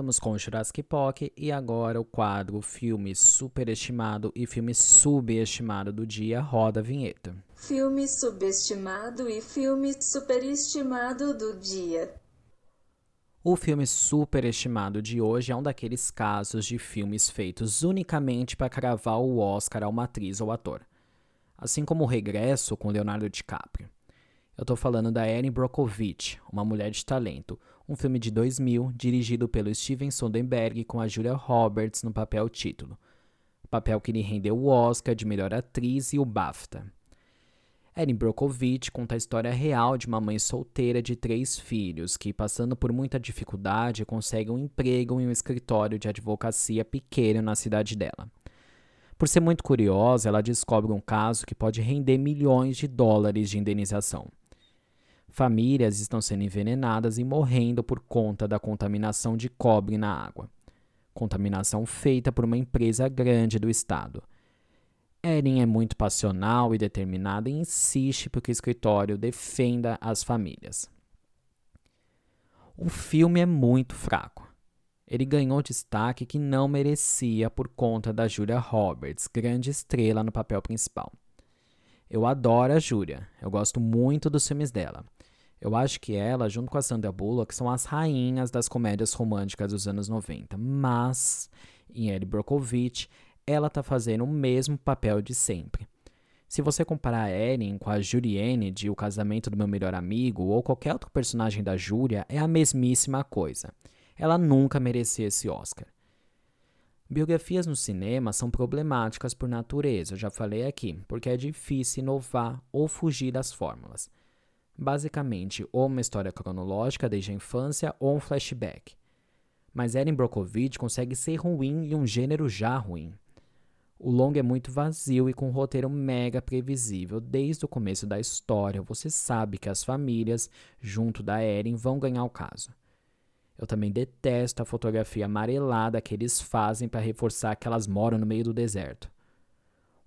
Voltamos 0.09 0.19
com 0.19 0.33
o 0.33 0.39
Jurassic 0.39 0.83
Park 0.83 1.23
e 1.37 1.53
agora 1.53 2.01
o 2.01 2.05
quadro 2.05 2.63
Filme 2.63 3.15
Superestimado 3.15 4.33
e 4.35 4.47
Filme 4.47 4.75
Subestimado 4.75 5.93
do 5.93 6.07
dia 6.07 6.41
roda 6.41 6.81
a 6.81 6.83
vinheta. 6.83 7.37
Filme 7.55 8.09
subestimado 8.09 9.29
e 9.29 9.43
filme 9.43 9.93
superestimado 10.03 11.37
do 11.37 11.59
dia. 11.59 12.15
O 13.45 13.55
filme 13.55 13.87
superestimado 13.87 15.03
de 15.03 15.21
hoje 15.21 15.53
é 15.53 15.57
um 15.57 15.63
daqueles 15.63 16.11
casos 16.11 16.65
de 16.65 16.79
filmes 16.79 17.29
feitos 17.29 17.83
unicamente 17.83 18.57
para 18.57 18.71
cravar 18.71 19.21
o 19.21 19.39
Oscar 19.39 19.83
a 19.83 19.89
uma 19.89 20.05
atriz 20.05 20.41
ou 20.41 20.51
ator. 20.51 20.81
Assim 21.59 21.85
como 21.85 22.05
o 22.05 22.07
Regresso 22.07 22.79
com 22.79 22.91
Leonardo 22.91 23.29
DiCaprio. 23.29 23.91
Eu 24.57 24.65
tô 24.65 24.75
falando 24.75 25.13
da 25.13 25.29
Erin 25.29 25.51
Brockovich, 25.51 26.41
uma 26.51 26.65
mulher 26.65 26.91
de 26.91 27.05
talento, 27.05 27.61
um 27.89 27.97
filme 27.97 28.19
de 28.19 28.31
2000 28.31 28.93
dirigido 28.95 29.49
pelo 29.49 29.75
Steven 29.75 30.11
Soderbergh 30.11 30.85
com 30.85 31.01
a 31.01 31.09
Julia 31.09 31.33
Roberts 31.33 32.03
no 32.03 32.13
papel 32.13 32.47
título. 32.49 32.99
Papel 33.71 34.01
que 34.01 34.13
lhe 34.13 34.21
rendeu 34.21 34.59
o 34.59 34.67
Oscar 34.67 35.15
de 35.15 35.25
melhor 35.25 35.55
atriz 35.55 36.13
e 36.13 36.19
o 36.19 36.25
BAFTA. 36.25 36.85
Erin 37.97 38.15
Brockovich 38.15 38.93
conta 38.93 39.15
a 39.15 39.19
história 39.19 39.51
real 39.51 39.97
de 39.97 40.07
uma 40.07 40.21
mãe 40.21 40.39
solteira 40.39 41.03
de 41.03 41.17
três 41.17 41.59
filhos 41.59 42.17
que, 42.17 42.33
passando 42.33 42.77
por 42.77 42.93
muita 42.93 43.19
dificuldade, 43.19 44.05
consegue 44.05 44.51
um 44.51 44.59
emprego 44.59 45.21
em 45.21 45.27
um 45.27 45.31
escritório 45.31 45.99
de 45.99 46.09
advocacia 46.09 46.85
pequeno 46.85 47.43
na 47.43 47.57
cidade 47.57 47.97
dela. 47.97 48.31
Por 49.19 49.27
ser 49.27 49.41
muito 49.41 49.65
curiosa, 49.65 50.29
ela 50.29 50.43
descobre 50.43 50.93
um 50.93 51.01
caso 51.01 51.45
que 51.45 51.55
pode 51.55 51.81
render 51.81 52.19
milhões 52.19 52.77
de 52.77 52.87
dólares 52.87 53.51
de 53.51 53.59
indenização. 53.59 54.29
Famílias 55.29 56.01
estão 56.01 56.21
sendo 56.21 56.43
envenenadas 56.43 57.19
e 57.19 57.25
morrendo 57.25 57.83
por 57.83 58.01
conta 58.01 58.49
da 58.49 58.59
contaminação 58.59 59.37
de 59.37 59.49
cobre 59.49 59.97
na 59.97 60.13
água. 60.13 60.51
Contaminação 61.15 61.87
feita 61.87 62.33
por 62.33 62.45
uma 62.45 62.57
empresa 62.57 63.09
grande 63.09 63.59
do 63.59 63.71
estado. 63.71 64.23
Erin 65.23 65.61
é 65.61 65.67
muito 65.67 65.97
passional 65.97 66.75
e 66.75 66.79
determinada 66.79 67.51
e 67.51 67.53
insiste 67.53 68.31
para 68.31 68.41
que 68.41 68.51
o 68.51 68.53
escritório 68.53 69.19
defenda 69.19 69.99
as 70.01 70.23
famílias. 70.23 70.89
O 72.77 72.89
filme 72.89 73.41
é 73.41 73.47
muito 73.47 73.95
fraco. 73.95 74.49
Ele 75.07 75.25
ganhou 75.25 75.63
destaque 75.63 76.25
que 76.25 76.39
não 76.39 76.69
merecia 76.69 77.51
por 77.51 77.69
conta 77.69 78.13
da 78.13 78.29
Julia 78.29 78.59
Roberts, 78.59 79.27
grande 79.27 79.71
estrela 79.71 80.23
no 80.23 80.31
papel 80.31 80.63
principal. 80.63 81.13
Eu 82.09 82.25
adoro 82.25 82.73
a 82.73 82.79
Julia, 82.79 83.27
eu 83.43 83.51
gosto 83.51 83.81
muito 83.81 84.31
dos 84.31 84.47
filmes 84.47 84.71
dela. 84.71 85.05
Eu 85.61 85.75
acho 85.75 86.01
que 86.01 86.15
ela, 86.15 86.49
junto 86.49 86.71
com 86.71 86.79
a 86.79 86.83
Sandra 86.83 87.11
Bullock, 87.11 87.55
são 87.55 87.69
as 87.69 87.85
rainhas 87.85 88.51
das 88.51 88.69
comédias 88.69 89.13
românticas 89.13 89.73
dos 89.73 89.89
anos 89.89 90.09
90. 90.09 90.57
Mas, 90.57 91.51
em 91.93 92.11
Ellie 92.11 92.25
Brockovich, 92.25 93.09
ela 93.47 93.69
tá 93.69 93.83
fazendo 93.83 94.23
o 94.25 94.27
mesmo 94.27 94.79
papel 94.79 95.21
de 95.21 95.35
sempre. 95.35 95.89
Se 96.49 96.63
você 96.63 96.85
comparar 96.85 97.25
a 97.25 97.31
Erin 97.31 97.77
com 97.77 97.91
a 97.91 98.01
Julienne 98.01 98.71
de 98.71 98.89
O 98.89 98.95
Casamento 98.95 99.51
do 99.51 99.57
Meu 99.57 99.67
Melhor 99.67 99.95
Amigo 99.95 100.45
ou 100.45 100.63
qualquer 100.63 100.93
outro 100.93 101.11
personagem 101.11 101.63
da 101.63 101.77
Júlia, 101.77 102.25
é 102.29 102.39
a 102.39 102.49
mesmíssima 102.49 103.25
coisa. 103.25 103.73
Ela 104.17 104.39
nunca 104.39 104.81
merecia 104.81 105.27
esse 105.27 105.49
Oscar. 105.49 105.87
Biografias 107.11 107.67
no 107.67 107.75
cinema 107.75 108.33
são 108.33 108.51
problemáticas 108.51 109.35
por 109.35 109.49
natureza, 109.49 110.13
eu 110.13 110.19
já 110.19 110.31
falei 110.31 110.67
aqui, 110.67 110.99
porque 111.09 111.31
é 111.31 111.37
difícil 111.37 112.03
inovar 112.03 112.63
ou 112.71 112.87
fugir 112.87 113.33
das 113.33 113.53
fórmulas 113.53 114.11
basicamente 114.79 115.67
ou 115.73 115.87
uma 115.87 116.01
história 116.01 116.31
cronológica 116.31 117.09
desde 117.09 117.33
a 117.33 117.35
infância 117.35 117.95
ou 117.99 118.17
um 118.17 118.21
flashback. 118.21 118.95
Mas 119.75 119.95
Erin 119.95 120.15
Brockovich 120.15 120.79
consegue 120.79 121.17
ser 121.17 121.37
ruim 121.37 121.91
em 121.91 121.95
um 121.95 122.07
gênero 122.07 122.49
já 122.49 122.77
ruim. 122.79 123.13
O 123.99 124.13
longa 124.13 124.39
é 124.39 124.43
muito 124.43 124.71
vazio 124.71 125.29
e 125.29 125.35
com 125.35 125.49
um 125.49 125.53
roteiro 125.53 125.91
mega 125.91 126.41
previsível. 126.41 127.21
Desde 127.21 127.65
o 127.65 127.69
começo 127.69 128.07
da 128.07 128.21
história, 128.21 128.81
você 128.81 129.11
sabe 129.11 129.59
que 129.59 129.69
as 129.69 129.83
famílias, 129.83 130.49
junto 130.81 131.21
da 131.21 131.43
Erin, 131.43 131.75
vão 131.75 131.99
ganhar 131.99 132.23
o 132.23 132.31
caso. 132.31 132.71
Eu 133.59 133.67
também 133.67 133.91
detesto 133.91 134.63
a 134.63 134.65
fotografia 134.65 135.27
amarelada 135.27 136.01
que 136.01 136.15
eles 136.15 136.41
fazem 136.41 136.89
para 136.89 137.01
reforçar 137.01 137.57
que 137.57 137.67
elas 137.67 137.89
moram 137.89 138.17
no 138.17 138.25
meio 138.25 138.45
do 138.45 138.55
deserto. 138.55 139.11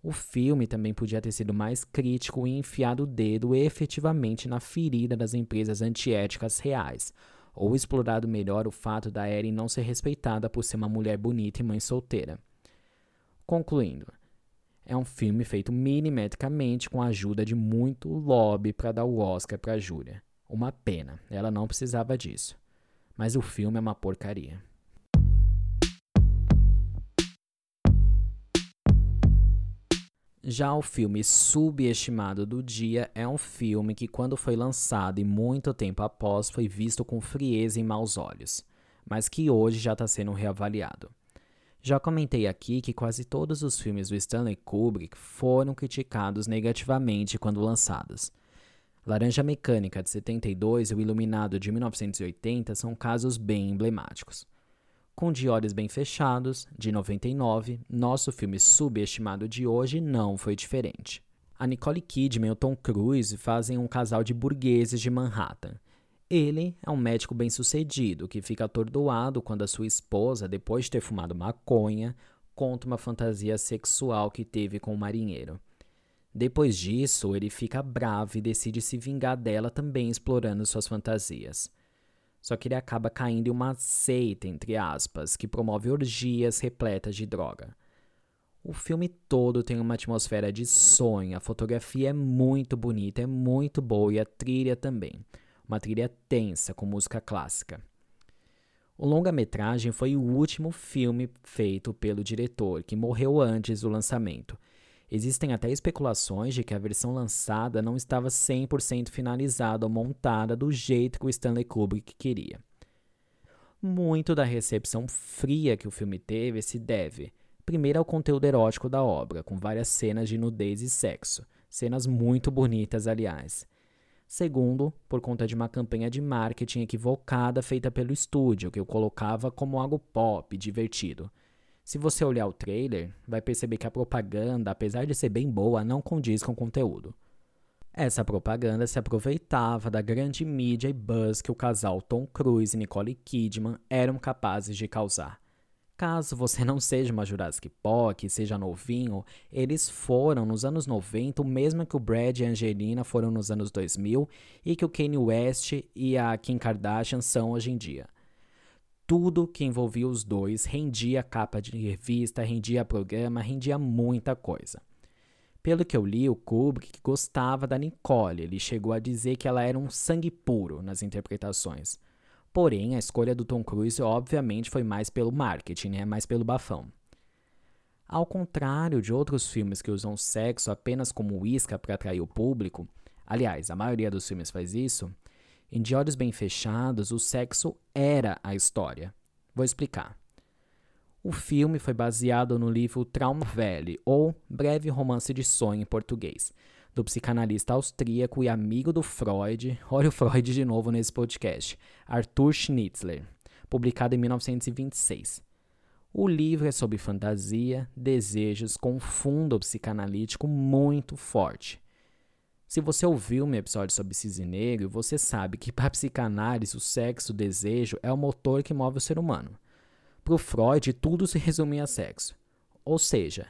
O 0.04 0.12
filme 0.12 0.66
também 0.66 0.94
podia 0.94 1.22
ter 1.22 1.32
sido 1.32 1.54
mais 1.54 1.84
crítico 1.84 2.48
e 2.48 2.58
enfiado 2.58 3.04
o 3.04 3.08
dedo 3.08 3.54
efetivamente 3.54 4.48
na 4.48 4.60
ferida 4.60 5.16
das 5.16 5.36
empresas 5.36 5.82
antiéticas 5.82 6.60
reais, 6.60 7.14
ou 7.54 7.76
explorado 7.76 8.28
melhor 8.28 8.68
o 8.68 8.72
fato 8.72 9.12
da 9.12 9.30
Erin 9.30 9.52
não 9.52 9.70
ser 9.70 9.82
respeitada 9.82 10.50
por 10.50 10.64
ser 10.64 10.78
uma 10.78 10.90
mulher 10.90 11.18
bonita 11.18 11.62
e 11.62 11.64
mãe 11.64 11.80
solteira. 11.80 12.40
Concluindo, 13.46 14.08
é 14.84 14.98
um 14.98 15.06
filme 15.06 15.44
feito 15.44 15.72
milimetricamente 15.72 16.90
com 16.90 17.02
a 17.02 17.08
ajuda 17.08 17.46
de 17.46 17.54
muito 17.54 18.10
lobby 18.10 18.74
para 18.74 18.92
dar 18.92 19.06
o 19.06 19.20
Oscar 19.20 19.60
para 19.60 19.78
Júlia. 19.78 20.24
Uma 20.50 20.72
pena, 20.72 21.20
ela 21.30 21.52
não 21.52 21.68
precisava 21.68 22.18
disso. 22.18 22.58
Mas 23.16 23.36
o 23.36 23.42
filme 23.42 23.78
é 23.78 23.80
uma 23.80 23.94
porcaria. 23.94 24.64
Já 30.44 30.74
o 30.74 30.82
filme 30.82 31.24
Subestimado 31.24 32.48
do 32.48 32.64
Dia 32.64 33.12
é 33.14 33.28
um 33.28 33.38
filme 33.38 33.94
que, 33.94 34.08
quando 34.08 34.36
foi 34.36 34.56
lançado 34.56 35.20
e 35.20 35.24
muito 35.24 35.72
tempo 35.72 36.02
após, 36.02 36.50
foi 36.50 36.68
visto 36.68 37.06
com 37.06 37.22
frieza 37.22 37.80
e 37.80 37.84
maus 37.84 38.18
olhos, 38.18 38.66
mas 39.08 39.30
que 39.30 39.52
hoje 39.52 39.78
já 39.78 39.94
está 39.94 40.08
sendo 40.08 40.32
reavaliado. 40.32 41.12
Já 41.80 42.00
comentei 42.00 42.48
aqui 42.48 42.82
que 42.82 42.92
quase 42.92 43.24
todos 43.24 43.62
os 43.62 43.80
filmes 43.80 44.10
do 44.10 44.16
Stanley 44.16 44.56
Kubrick 44.56 45.16
foram 45.16 45.76
criticados 45.76 46.48
negativamente 46.48 47.38
quando 47.38 47.62
lançados. 47.62 48.32
Laranja 49.06 49.44
Mecânica 49.44 50.02
de 50.02 50.10
72 50.10 50.90
e 50.90 50.96
O 50.96 51.02
Iluminado 51.02 51.60
de 51.60 51.72
1980 51.72 52.74
são 52.74 52.96
casos 52.96 53.38
bem 53.38 53.70
emblemáticos. 53.70 54.48
Com 55.16 55.32
De 55.32 55.48
Olhos 55.48 55.74
Bem 55.74 55.88
Fechados, 55.88 56.68
de 56.78 56.92
99, 56.92 57.80
nosso 57.88 58.32
filme 58.32 58.60
subestimado 58.60 59.48
de 59.48 59.68
hoje 59.68 60.02
não 60.02 60.38
foi 60.38 60.56
diferente. 60.56 61.22
A 61.60 61.68
Nicole 61.68 62.02
Kidman 62.02 62.50
e 62.50 62.52
o 62.52 62.56
Tom 62.56 62.76
Cruise 62.76 63.38
fazem 63.38 63.78
um 63.78 63.88
casal 63.88 64.24
de 64.24 64.34
burgueses 64.34 65.00
de 65.00 65.12
Manhattan. 65.12 65.76
Ele 66.28 66.76
é 66.82 66.90
um 66.90 66.98
médico 66.98 67.36
bem-sucedido 67.36 68.28
que 68.28 68.42
fica 68.42 68.66
atordoado 68.66 69.42
quando 69.42 69.64
a 69.64 69.68
sua 69.68 69.86
esposa, 69.86 70.48
depois 70.48 70.86
de 70.86 70.92
ter 70.92 71.02
fumado 71.02 71.36
maconha, 71.36 72.16
conta 72.56 72.88
uma 72.88 72.98
fantasia 72.98 73.58
sexual 73.58 74.32
que 74.32 74.44
teve 74.44 74.80
com 74.80 74.94
o 74.94 74.98
marinheiro. 74.98 75.60
Depois 76.34 76.78
disso, 76.78 77.36
ele 77.36 77.50
fica 77.50 77.84
bravo 77.84 78.38
e 78.38 78.42
decide 78.42 78.82
se 78.82 78.98
vingar 78.98 79.36
dela 79.36 79.70
também 79.70 80.10
explorando 80.10 80.66
suas 80.66 80.88
fantasias. 80.88 81.70
Só 82.42 82.58
que 82.58 82.68
ele 82.68 82.76
acaba 82.76 83.10
caindo 83.10 83.48
em 83.48 83.52
uma 83.52 83.76
seita, 83.76 84.48
entre 84.48 84.76
aspas, 84.76 85.38
que 85.38 85.48
promove 85.48 85.92
orgias 85.92 86.60
repletas 86.60 87.16
de 87.16 87.26
droga. 87.26 87.76
O 88.64 88.74
filme 88.74 89.08
todo 89.08 89.64
tem 89.64 89.80
uma 89.80 89.94
atmosfera 89.94 90.52
de 90.52 90.66
sonho, 90.66 91.38
a 91.38 91.40
fotografia 91.40 92.10
é 92.10 92.14
muito 92.14 92.76
bonita, 92.76 93.22
é 93.22 93.26
muito 93.26 93.82
boa 93.82 94.14
e 94.14 94.20
a 94.20 94.26
trilha 94.26 94.76
também. 94.76 95.26
Uma 95.68 95.80
trilha 95.80 96.12
tensa 96.28 96.74
com 96.74 96.86
música 96.86 97.22
clássica. 97.22 97.82
O 98.98 99.08
longa-metragem 99.08 99.92
foi 99.92 100.16
o 100.16 100.22
último 100.22 100.72
filme 100.72 101.30
feito 101.44 101.92
pelo 101.92 102.24
diretor, 102.24 102.84
que 102.84 102.96
morreu 102.96 103.42
antes 103.42 103.82
do 103.82 103.90
lançamento, 103.90 104.56
Existem 105.14 105.52
até 105.52 105.70
especulações 105.70 106.54
de 106.54 106.64
que 106.64 106.74
a 106.74 106.80
versão 106.80 107.14
lançada 107.14 107.82
não 107.82 107.98
estava 107.98 108.30
100% 108.30 109.10
finalizada 109.10 109.86
ou 109.86 109.92
montada 109.92 110.56
do 110.56 110.72
jeito 110.72 111.20
que 111.20 111.26
o 111.26 111.30
Stanley 111.30 111.66
Kubrick 111.66 112.16
queria. 112.18 112.62
Muito 113.82 114.34
da 114.34 114.46
recepção 114.46 115.10
fria 115.10 115.76
que 115.76 115.86
o 115.86 115.92
filme 115.92 116.18
teve 116.18 116.62
se 116.62 116.80
deve, 116.80 117.34
primeiro, 117.66 118.00
ao 118.00 118.06
conteúdo 118.06 118.46
erótico 118.46 118.88
da 118.88 119.04
obra, 119.04 119.44
com 119.44 119.58
várias 119.58 119.90
cenas 119.90 120.30
de 120.30 120.38
nudez 120.38 120.82
e 120.82 120.90
sexo, 120.90 121.46
cenas 121.70 122.08
muito 122.08 122.50
bonitas, 122.50 123.06
aliás. 123.06 123.68
Segundo, 124.26 124.94
por 125.10 125.20
conta 125.20 125.46
de 125.46 125.56
uma 125.56 125.68
campanha 125.68 126.10
de 126.10 126.22
marketing 126.22 126.84
equivocada 126.84 127.62
feita 127.62 127.92
pelo 127.92 128.14
estúdio, 128.14 128.72
que 128.72 128.80
o 128.80 128.86
colocava 128.86 129.52
como 129.52 129.78
algo 129.78 130.00
pop, 130.00 130.58
divertido 130.58 131.30
se 131.92 131.98
você 131.98 132.24
olhar 132.24 132.48
o 132.48 132.54
trailer, 132.54 133.14
vai 133.28 133.42
perceber 133.42 133.76
que 133.76 133.86
a 133.86 133.92
propaganda, 133.92 134.72
apesar 134.72 135.06
de 135.06 135.14
ser 135.14 135.28
bem 135.28 135.52
boa, 135.52 135.84
não 135.84 136.02
condiz 136.02 136.42
com 136.42 136.54
o 136.54 136.56
conteúdo. 136.56 137.14
Essa 137.94 138.24
propaganda 138.24 138.88
se 138.88 138.98
aproveitava 138.98 139.92
da 139.92 140.02
grande 140.02 140.46
mídia 140.46 140.88
e 140.88 140.94
buzz 140.94 141.42
que 141.42 141.52
o 141.52 141.56
casal 141.56 142.02
Tom 142.02 142.26
Cruise 142.26 142.74
e 142.74 142.80
Nicole 142.80 143.14
Kidman 143.14 143.76
eram 143.90 144.18
capazes 144.18 144.78
de 144.78 144.88
causar. 144.88 145.38
Caso 145.98 146.34
você 146.34 146.64
não 146.64 146.80
seja 146.80 147.12
uma 147.12 147.26
Jurassic 147.26 147.68
Park, 147.84 148.22
seja 148.30 148.58
novinho, 148.58 149.26
eles 149.52 149.90
foram 149.90 150.46
nos 150.46 150.64
anos 150.64 150.88
90 150.88 151.42
o 151.42 151.46
mesmo 151.46 151.86
que 151.86 151.98
o 151.98 152.00
Brad 152.00 152.40
e 152.40 152.46
a 152.46 152.50
Angelina 152.52 153.04
foram 153.04 153.30
nos 153.30 153.52
anos 153.52 153.70
2000 153.70 154.30
e 154.64 154.78
que 154.78 154.86
o 154.86 154.90
Kanye 154.90 155.18
West 155.18 155.74
e 155.94 156.18
a 156.18 156.38
Kim 156.38 156.58
Kardashian 156.58 157.20
são 157.20 157.52
hoje 157.52 157.70
em 157.70 157.76
dia 157.76 158.08
tudo 159.12 159.46
que 159.46 159.66
envolvia 159.66 160.08
os 160.08 160.24
dois 160.24 160.64
rendia 160.64 161.22
capa 161.22 161.62
de 161.62 161.78
revista, 161.78 162.44
rendia 162.44 162.86
programa, 162.86 163.42
rendia 163.42 163.78
muita 163.78 164.38
coisa. 164.38 164.82
Pelo 165.62 165.84
que 165.84 165.98
eu 165.98 166.06
li, 166.06 166.30
o 166.30 166.36
Kubrick 166.36 166.98
gostava 167.04 167.68
da 167.68 167.78
Nicole. 167.78 168.42
Ele 168.42 168.58
chegou 168.58 168.94
a 168.94 169.00
dizer 169.00 169.36
que 169.36 169.50
ela 169.50 169.64
era 169.64 169.78
um 169.78 169.90
sangue 169.90 170.32
puro 170.32 170.82
nas 170.82 171.04
interpretações. 171.04 172.00
Porém, 172.54 172.96
a 172.96 173.00
escolha 173.00 173.36
do 173.36 173.44
Tom 173.44 173.62
Cruise 173.66 174.02
obviamente 174.02 174.70
foi 174.70 174.82
mais 174.82 175.10
pelo 175.10 175.30
marketing, 175.30 175.90
né? 175.90 176.06
mais 176.06 176.26
pelo 176.26 176.46
bafão. 176.46 176.88
Ao 178.08 178.26
contrário 178.26 179.02
de 179.02 179.12
outros 179.12 179.52
filmes 179.52 179.82
que 179.82 179.92
usam 179.92 180.16
sexo 180.16 180.72
apenas 180.72 181.12
como 181.12 181.46
isca 181.46 181.78
para 181.78 181.96
atrair 181.96 182.22
o 182.22 182.28
público, 182.28 182.88
aliás, 183.28 183.70
a 183.70 183.76
maioria 183.76 184.10
dos 184.10 184.26
filmes 184.26 184.50
faz 184.50 184.74
isso, 184.74 185.14
em 185.72 185.82
De 185.82 185.96
Olhos 185.96 186.16
Bem 186.16 186.34
Fechados, 186.34 187.12
o 187.12 187.20
sexo 187.20 187.78
era 187.96 188.38
a 188.44 188.54
história. 188.54 189.14
Vou 189.56 189.64
explicar. 189.64 190.18
O 191.24 191.32
filme 191.32 191.80
foi 191.80 191.94
baseado 191.94 192.60
no 192.60 192.70
livro 192.70 193.06
Traumwelle, 193.06 193.98
ou 194.04 194.36
Breve 194.50 194.90
Romance 194.90 195.34
de 195.34 195.44
Sonho 195.46 195.84
em 195.84 195.86
português, 195.86 196.52
do 196.94 197.06
psicanalista 197.06 197.74
austríaco 197.74 198.44
e 198.44 198.50
amigo 198.50 198.92
do 198.92 199.02
Freud, 199.02 199.80
olha 199.90 200.10
o 200.10 200.12
Freud 200.12 200.54
de 200.54 200.66
novo 200.66 200.92
nesse 200.92 201.14
podcast, 201.14 201.80
Arthur 202.06 202.52
Schnitzler, 202.52 203.24
publicado 203.70 204.14
em 204.14 204.18
1926. 204.18 205.42
O 206.14 206.28
livro 206.28 206.68
é 206.68 206.72
sobre 206.72 206.98
fantasia, 206.98 207.90
desejos 207.96 208.76
com 208.76 208.96
um 208.96 209.00
fundo 209.00 209.58
psicanalítico 209.58 210.50
muito 210.50 211.16
forte. 211.16 211.80
Se 212.72 212.80
você 212.80 213.06
ouviu 213.06 213.46
meu 213.46 213.60
episódio 213.60 213.94
sobre 213.94 214.14
cisne 214.14 214.46
negro, 214.46 214.88
você 214.88 215.18
sabe 215.18 215.58
que 215.58 215.74
para 215.74 215.88
a 215.88 215.90
psicanálise 215.90 216.78
o 216.78 216.80
sexo, 216.80 217.34
o 217.34 217.36
desejo 217.36 217.98
é 218.02 218.10
o 218.10 218.16
motor 218.16 218.64
que 218.64 218.74
move 218.74 218.98
o 218.98 219.02
ser 219.02 219.20
humano. 219.20 219.60
Para 220.24 220.36
o 220.36 220.38
Freud, 220.38 220.94
tudo 220.94 221.28
se 221.28 221.38
resume 221.38 221.82
a 221.82 221.86
sexo. 221.86 222.34
Ou 222.86 222.98
seja, 222.98 223.48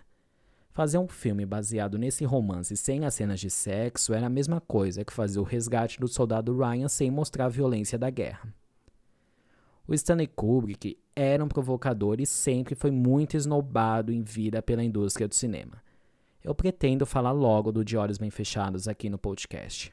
fazer 0.72 0.98
um 0.98 1.08
filme 1.08 1.46
baseado 1.46 2.00
nesse 2.00 2.26
romance 2.26 2.76
sem 2.76 3.06
as 3.06 3.14
cenas 3.14 3.40
de 3.40 3.52
sexo 3.52 4.12
era 4.12 4.26
a 4.26 4.28
mesma 4.28 4.60
coisa 4.60 5.06
que 5.06 5.14
fazer 5.14 5.40
o 5.40 5.44
resgate 5.44 6.00
do 6.00 6.08
soldado 6.08 6.58
Ryan 6.58 6.88
sem 6.88 7.12
mostrar 7.12 7.46
a 7.46 7.50
violência 7.50 8.00
da 8.00 8.10
guerra. 8.10 8.52
O 9.88 9.94
Stanley 9.94 10.26
Kubrick 10.26 10.98
era 11.16 11.46
um 11.46 11.48
provocador 11.48 12.20
e 12.20 12.26
sempre 12.26 12.74
foi 12.74 12.90
muito 12.90 13.38
esnobado 13.38 14.12
em 14.12 14.24
vida 14.24 14.64
pela 14.64 14.84
indústria 14.84 15.28
do 15.28 15.36
cinema 15.36 15.80
eu 16.44 16.56
pretendo 16.56 17.06
falar 17.06 17.32
logo 17.32 17.72
do 17.72 17.86
De 17.86 17.98
Olhos 17.98 18.18
Bem 18.18 18.30
Fechados 18.30 18.88
aqui 18.88 19.10
no 19.10 19.18
podcast. 19.18 19.92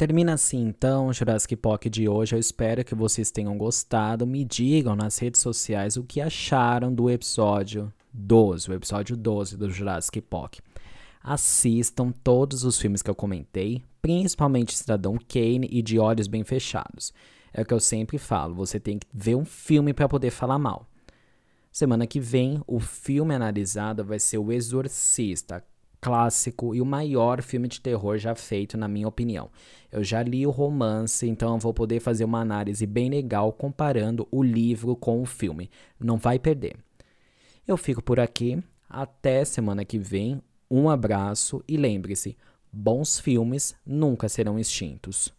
Termina 0.00 0.32
assim 0.32 0.62
então 0.66 1.08
o 1.08 1.12
Jurassic 1.12 1.54
Park 1.56 1.84
de 1.88 2.08
hoje. 2.08 2.34
Eu 2.34 2.38
espero 2.38 2.82
que 2.82 2.94
vocês 2.94 3.30
tenham 3.30 3.58
gostado. 3.58 4.26
Me 4.26 4.46
digam 4.46 4.96
nas 4.96 5.18
redes 5.18 5.42
sociais 5.42 5.98
o 5.98 6.02
que 6.02 6.22
acharam 6.22 6.90
do 6.90 7.10
episódio 7.10 7.92
12, 8.10 8.70
o 8.70 8.72
episódio 8.72 9.14
12 9.14 9.58
do 9.58 9.68
Jurassic 9.68 10.22
Park. 10.22 10.60
Assistam 11.22 12.12
todos 12.24 12.64
os 12.64 12.80
filmes 12.80 13.02
que 13.02 13.10
eu 13.10 13.14
comentei, 13.14 13.84
principalmente 14.00 14.74
Cidadão 14.74 15.18
Kane 15.18 15.68
e 15.70 15.82
De 15.82 15.98
Olhos 15.98 16.28
Bem 16.28 16.44
Fechados. 16.44 17.12
É 17.52 17.60
o 17.60 17.66
que 17.66 17.74
eu 17.74 17.80
sempre 17.80 18.16
falo, 18.16 18.54
você 18.54 18.80
tem 18.80 18.98
que 18.98 19.06
ver 19.12 19.34
um 19.34 19.44
filme 19.44 19.92
para 19.92 20.08
poder 20.08 20.30
falar 20.30 20.58
mal. 20.58 20.88
Semana 21.70 22.06
que 22.06 22.18
vem, 22.18 22.62
o 22.66 22.80
filme 22.80 23.34
analisado 23.34 24.02
vai 24.02 24.18
ser 24.18 24.38
O 24.38 24.50
Exorcista, 24.50 25.62
clássico 26.00 26.74
e 26.74 26.80
o 26.80 26.86
maior 26.86 27.42
filme 27.42 27.68
de 27.68 27.80
terror 27.80 28.16
já 28.18 28.34
feito, 28.34 28.76
na 28.78 28.88
minha 28.88 29.06
opinião. 29.06 29.50
Eu 29.92 30.02
já 30.02 30.22
li 30.22 30.46
o 30.46 30.50
romance, 30.50 31.28
então 31.28 31.54
eu 31.54 31.58
vou 31.58 31.74
poder 31.74 32.00
fazer 32.00 32.24
uma 32.24 32.40
análise 32.40 32.86
bem 32.86 33.10
legal 33.10 33.52
comparando 33.52 34.26
o 34.30 34.42
livro 34.42 34.96
com 34.96 35.20
o 35.20 35.26
filme. 35.26 35.70
Não 35.98 36.16
vai 36.16 36.38
perder. 36.38 36.76
Eu 37.66 37.76
fico 37.76 38.02
por 38.02 38.18
aqui. 38.18 38.62
Até 38.88 39.44
semana 39.44 39.84
que 39.84 39.98
vem. 39.98 40.42
Um 40.70 40.88
abraço 40.88 41.62
e 41.68 41.76
lembre-se: 41.76 42.36
Bons 42.72 43.18
filmes 43.18 43.74
nunca 43.84 44.28
serão 44.28 44.58
extintos. 44.58 45.32